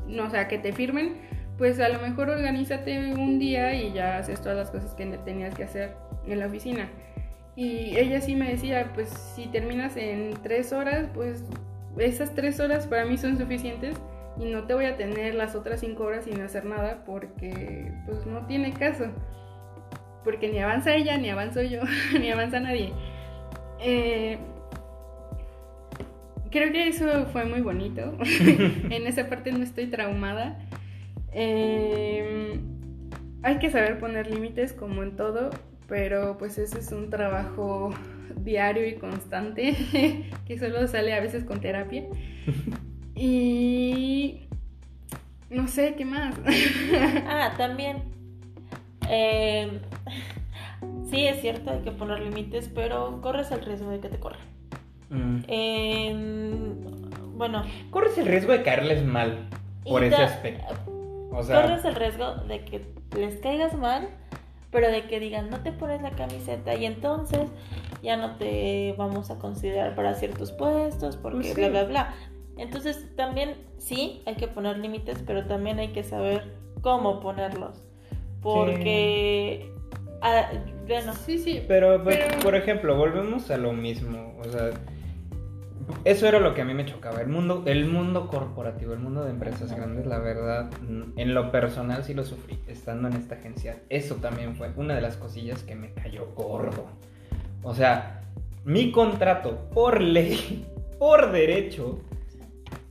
[0.07, 1.17] no, o sea, que te firmen,
[1.57, 5.53] pues a lo mejor organízate un día y ya haces todas las cosas que tenías
[5.55, 5.95] que hacer
[6.25, 6.89] en la oficina.
[7.55, 11.43] Y ella sí me decía, pues si terminas en tres horas, pues
[11.97, 13.95] esas tres horas para mí son suficientes
[14.39, 18.25] y no te voy a tener las otras cinco horas sin hacer nada porque pues
[18.25, 19.05] no tiene caso.
[20.23, 21.81] Porque ni avanza ella, ni avanzo yo,
[22.19, 22.93] ni avanza nadie.
[23.79, 24.37] Eh,
[26.49, 28.17] creo que eso fue muy bonito.
[28.89, 30.57] en esa parte no estoy traumada.
[31.33, 32.59] Eh,
[33.41, 35.49] hay que saber poner límites como en todo,
[35.87, 37.93] pero pues ese es un trabajo
[38.37, 39.75] diario y constante
[40.47, 42.05] que solo sale a veces con terapia.
[43.15, 44.47] Y
[45.51, 46.33] no sé, ¿qué más?
[47.27, 47.97] ah, también.
[49.07, 49.79] Eh,
[51.11, 54.41] sí, es cierto, hay que poner límites, pero corres el riesgo de que te corran.
[55.11, 55.43] Mm.
[57.37, 57.63] bueno.
[57.91, 59.47] Corres el riesgo de caerles mal
[59.83, 60.92] por ese aspecto.
[61.33, 64.09] Corres el riesgo de que les caigas mal
[64.73, 67.51] pero de que digan, no te pones la camiseta y entonces
[68.01, 72.13] ya no te vamos a considerar para ciertos puestos, porque pues bla, bla, bla.
[72.57, 77.83] Entonces también sí, hay que poner límites, pero también hay que saber cómo ponerlos.
[78.41, 79.71] Porque...
[80.21, 80.49] Ah,
[80.87, 81.13] bueno.
[81.13, 82.03] Sí, sí, pero,
[82.41, 84.35] por ejemplo, volvemos a lo mismo.
[84.39, 84.71] O sea,
[86.05, 87.21] eso era lo que a mí me chocaba.
[87.21, 90.69] El mundo, el mundo corporativo, el mundo de empresas grandes, la verdad,
[91.15, 93.77] en lo personal sí lo sufrí estando en esta agencia.
[93.89, 96.87] Eso también fue una de las cosillas que me cayó gordo.
[97.63, 98.21] O sea,
[98.65, 100.65] mi contrato por ley,
[100.99, 102.01] por derecho,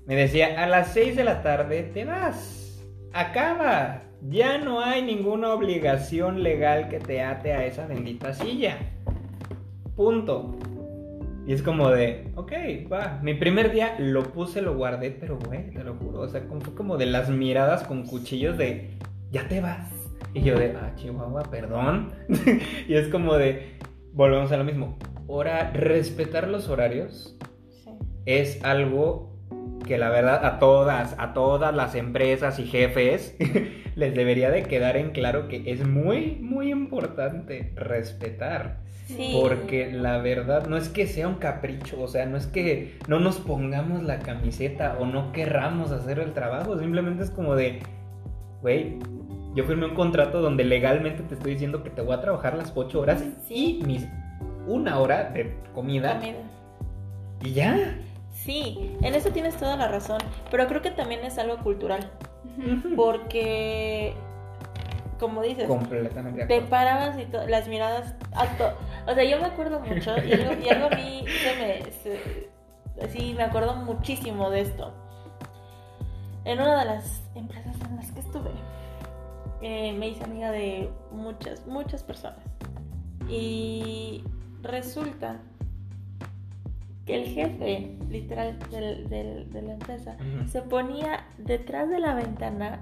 [0.07, 2.83] me decía a las 6 de la tarde te vas,
[3.13, 8.79] acaba, ya no hay ninguna obligación legal que te ate a esa bendita silla.
[9.97, 10.57] Punto.
[11.47, 12.53] Y es como de, ok,
[12.93, 13.19] va.
[13.23, 16.21] Mi primer día lo puse, lo guardé, pero güey, te lo juro.
[16.21, 18.91] O sea, como, fue como de las miradas con cuchillos de,
[19.31, 19.91] ya te vas.
[20.35, 22.13] Y yo de, ah, Chihuahua, perdón.
[22.89, 23.79] y es como de,
[24.13, 24.97] volvemos a lo mismo.
[25.29, 27.37] Ahora, respetar los horarios
[27.85, 27.91] Sí.
[28.27, 29.33] es algo
[29.87, 33.37] que la verdad a todas, a todas las empresas y jefes
[33.97, 38.82] les debería de quedar en claro que es muy, muy importante respetar.
[39.07, 39.37] Sí.
[39.41, 43.19] Porque la verdad no es que sea un capricho, o sea, no es que no
[43.21, 47.81] nos pongamos la camiseta o no querramos hacer el trabajo, simplemente es como de,
[48.63, 48.99] güey,
[49.55, 52.73] yo firmé un contrato donde legalmente te estoy diciendo que te voy a trabajar las
[52.75, 53.81] ocho horas Sí.
[53.83, 54.07] y mis
[54.67, 56.39] una hora de comida, Comida.
[57.43, 57.99] y ya.
[58.31, 62.09] Sí, en eso tienes toda la razón, pero creo que también es algo cultural,
[62.97, 64.15] porque,
[65.23, 68.45] como dices, Completamente te parabas y las miradas a
[69.11, 71.93] O sea, yo me acuerdo mucho y algo, y algo a mí se me...
[71.93, 74.93] se- sí, me acuerdo muchísimo de esto.
[76.45, 78.51] En una de las empresas en las que estuve,
[79.63, 82.41] eh, me hice amiga de muchas, muchas personas.
[83.29, 84.25] Y
[84.63, 85.37] resulta
[87.07, 90.17] que el jefe, literal, del- del- de la empresa,
[90.49, 92.79] se ponía detrás de la ventana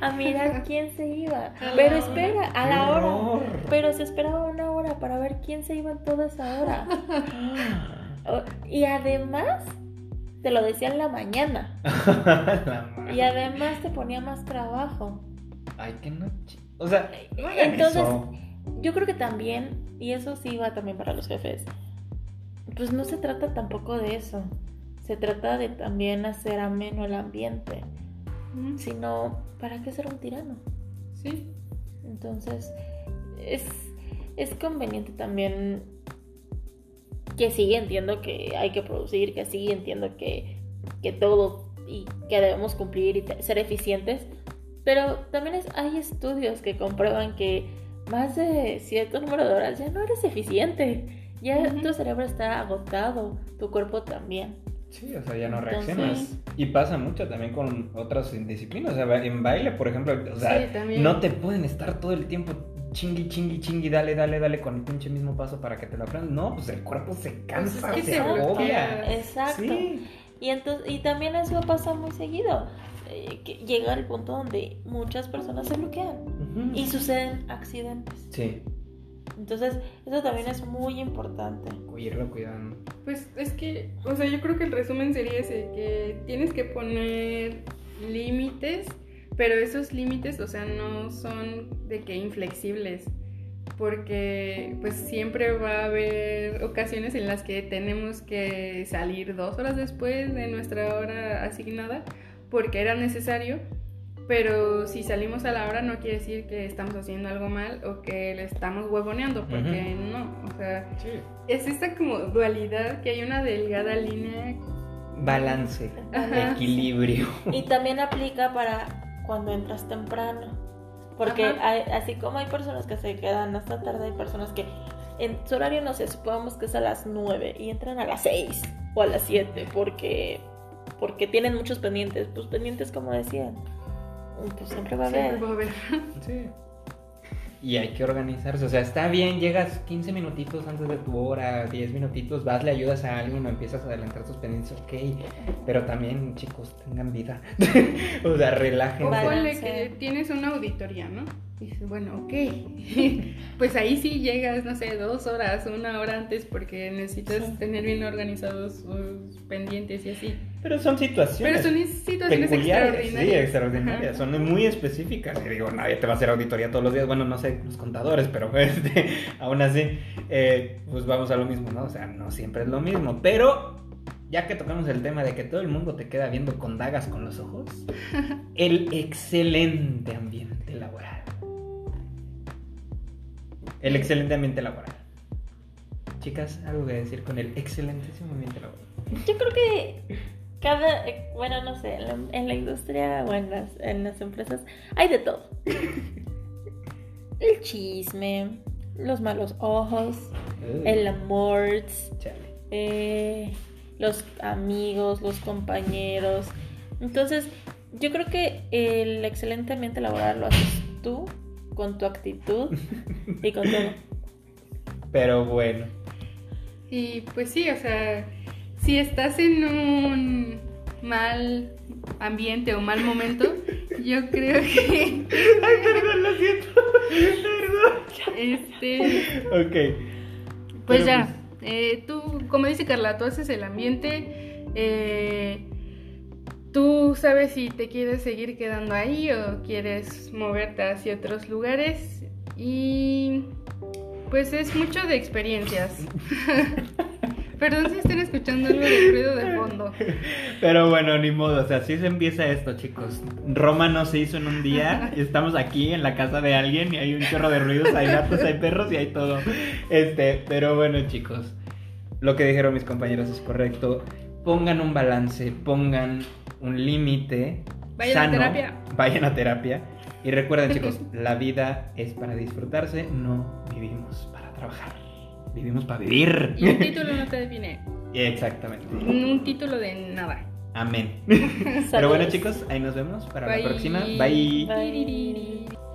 [0.00, 1.52] a mirar quién se iba.
[1.76, 3.46] Pero espera, a ¡Qué la hora.
[3.70, 6.86] Pero se esperaba una hora para ver quién se iba en toda esa hora.
[8.68, 9.64] Y además,
[10.42, 11.80] te lo decía en la mañana.
[12.06, 13.10] La.
[13.10, 15.20] Y además te ponía más trabajo.
[15.78, 16.26] Ay, que no.
[16.44, 18.30] chi- O sea, no Entonces, eso.
[18.82, 21.64] yo creo que también, y eso sí va también para los jefes,
[22.76, 24.42] pues no se trata tampoco de eso.
[25.06, 27.82] Se trata de también hacer ameno el ambiente.
[28.78, 30.56] Sino, ¿para qué ser un tirano?
[31.14, 31.46] Sí.
[32.04, 32.72] Entonces,
[33.44, 33.64] es,
[34.36, 35.82] es conveniente también
[37.36, 40.56] que sí entiendo que hay que producir, que sí entiendo que,
[41.02, 44.26] que todo y que debemos cumplir y ser eficientes,
[44.84, 47.66] pero también es- hay estudios que comprueban que
[48.10, 53.38] más de cierto número de horas ya no eres eficiente, ya tu cerebro está agotado,
[53.58, 54.56] tu cuerpo también.
[54.90, 56.38] Sí, o sea, ya no Entonces- reaccionas.
[56.56, 58.92] Y pasa mucho también con otras disciplinas.
[58.92, 62.26] O sea, en baile, por ejemplo, o sea, Sí, no te pueden estar todo el
[62.26, 62.52] tiempo
[62.92, 66.04] chingui, chingui, chingui, dale, dale, dale con el pinche mismo paso para que te lo
[66.04, 66.30] aprendas.
[66.30, 69.14] No, pues el cuerpo se cansa, Pues es que se agobia.
[69.14, 69.62] Exacto.
[69.62, 70.06] Sí.
[70.40, 72.66] Y, entonces, y también eso pasa muy seguido.
[73.10, 78.28] eh, que llega el punto donde muchas personas se bloquean y suceden accidentes.
[78.30, 78.62] Sí,
[79.36, 81.70] Entonces, eso también es muy importante.
[81.96, 82.76] irlo cuidando.
[83.04, 86.64] Pues es que, o sea, yo creo que el resumen sería ese, que tienes que
[86.64, 87.62] poner
[88.08, 88.86] límites,
[89.36, 93.04] pero esos límites, o sea, no son de que inflexibles,
[93.76, 99.76] porque pues siempre va a haber ocasiones en las que tenemos que salir dos horas
[99.76, 102.04] después de nuestra hora asignada,
[102.50, 103.60] porque era necesario,
[104.28, 108.02] pero si salimos a la hora no quiere decir que estamos haciendo algo mal o
[108.02, 111.08] que le estamos huevoneando, porque no, o sea, Sí.
[111.48, 114.54] es esta como dualidad que hay una delgada línea.
[115.20, 116.52] Balance, Ajá.
[116.52, 117.26] equilibrio.
[117.50, 118.86] Y también aplica para
[119.26, 120.56] cuando entras temprano.
[121.16, 124.64] Porque hay- así como hay personas que se quedan hasta tarde, hay personas que
[125.18, 128.22] en su horario, no sé, supongamos que es a las 9 y entran a las
[128.22, 128.62] 6
[128.94, 130.38] o a las 7 porque,
[131.00, 132.28] porque tienen muchos pendientes.
[132.32, 133.56] Pues pendientes, como decían,
[134.56, 135.28] pues siempre va a haber.
[135.28, 135.68] Siempre va a haber.
[136.20, 136.48] Sí.
[137.60, 138.64] Y hay que organizarse.
[138.64, 142.70] O sea, está bien, llegas 15 minutitos antes de tu hora, 10 minutitos, vas, le
[142.70, 144.92] ayudas a alguien o empiezas a adelantar tus pendientes, ok.
[145.66, 147.40] Pero también, chicos, tengan vida.
[148.24, 149.04] o sea, O relájense.
[149.04, 149.28] Vale.
[149.28, 151.24] ponle que tienes una auditoría, ¿no?
[151.60, 152.32] Y dices, bueno, ok.
[153.58, 157.52] pues ahí sí llegas, no sé, dos horas, una hora antes porque necesitas Sí.
[157.58, 160.34] tener bien organizados sus pendientes y así.
[160.62, 161.62] Pero son situaciones.
[161.62, 163.24] Pero son situaciones extraordinarias.
[163.24, 164.20] Sí, extraordinarias.
[164.20, 164.30] Ajá.
[164.30, 165.40] Son muy específicas.
[165.44, 167.06] Y digo, nadie te va a hacer auditoría todos los días.
[167.06, 169.06] Bueno, no sé, los contadores, pero este,
[169.40, 169.98] aún así,
[170.28, 171.84] eh, pues vamos a lo mismo, ¿no?
[171.84, 173.20] O sea, no siempre es lo mismo.
[173.22, 173.76] Pero
[174.30, 177.06] ya que tocamos el tema de que todo el mundo te queda viendo con dagas
[177.06, 177.66] con los ojos,
[178.54, 181.22] el excelente ambiente laboral.
[183.82, 184.94] El excelente ambiente laboral.
[186.20, 188.84] Chicas, algo que decir con el excelentísimo ambiente laboral.
[189.26, 190.18] Yo creo que
[190.60, 194.20] cada, eh, bueno, no sé, en la, en la industria o en las, en las
[194.20, 194.62] empresas
[194.96, 195.48] hay de todo.
[197.40, 198.58] El chisme,
[198.96, 200.16] los malos ojos,
[200.84, 201.68] el amor,
[202.72, 203.52] eh,
[203.98, 206.46] los amigos, los compañeros.
[207.00, 207.46] Entonces,
[207.92, 211.26] yo creo que el excelente ambiente laboral lo haces tú,
[211.78, 212.76] con tu actitud
[213.40, 213.92] y con todo.
[215.12, 215.86] Pero bueno.
[216.90, 218.26] Y pues sí, o sea,
[218.78, 220.60] si estás en un
[221.02, 221.70] mal
[222.18, 223.54] ambiente o mal momento,
[224.02, 225.24] yo creo que
[225.62, 226.66] Ay, perdón, lo siento.
[227.10, 227.92] Perdón.
[228.36, 230.84] este Ok.
[230.84, 235.67] Pues Pero, ya, eh, tú, como dice Carla, tú haces el ambiente, eh,
[236.72, 242.22] tú sabes si te quieres seguir quedando ahí o quieres moverte hacia otros lugares
[242.56, 243.44] y
[244.30, 246.06] pues es mucho de experiencias.
[247.58, 249.92] Perdón si están escuchando algo de ruido de fondo.
[250.60, 253.20] Pero bueno, ni modo, o sea, así se empieza esto, chicos.
[253.48, 256.98] Roma no se hizo en un día, estamos aquí en la casa de alguien y
[256.98, 259.40] hay un chorro de ruidos, hay gatos, hay perros y hay todo.
[259.90, 261.52] Este, pero bueno, chicos,
[262.20, 264.04] lo que dijeron mis compañeros es correcto.
[264.48, 266.24] Pongan un balance, pongan
[266.62, 267.64] un límite.
[267.98, 268.74] Vayan a sano, terapia.
[268.96, 269.82] Vayan a terapia.
[270.24, 274.94] Y recuerden, chicos, la vida es para disfrutarse, no vivimos para trabajar.
[275.54, 276.54] Vivimos para vivir.
[276.56, 277.78] Y un título no te define,
[278.14, 278.86] Exactamente.
[278.94, 280.46] un título de nada.
[280.72, 281.20] Amén.
[281.90, 283.62] Pero bueno, chicos, ahí nos vemos para Bye.
[283.62, 284.00] la próxima.
[284.00, 284.64] Bye.
[284.64, 285.87] Bye.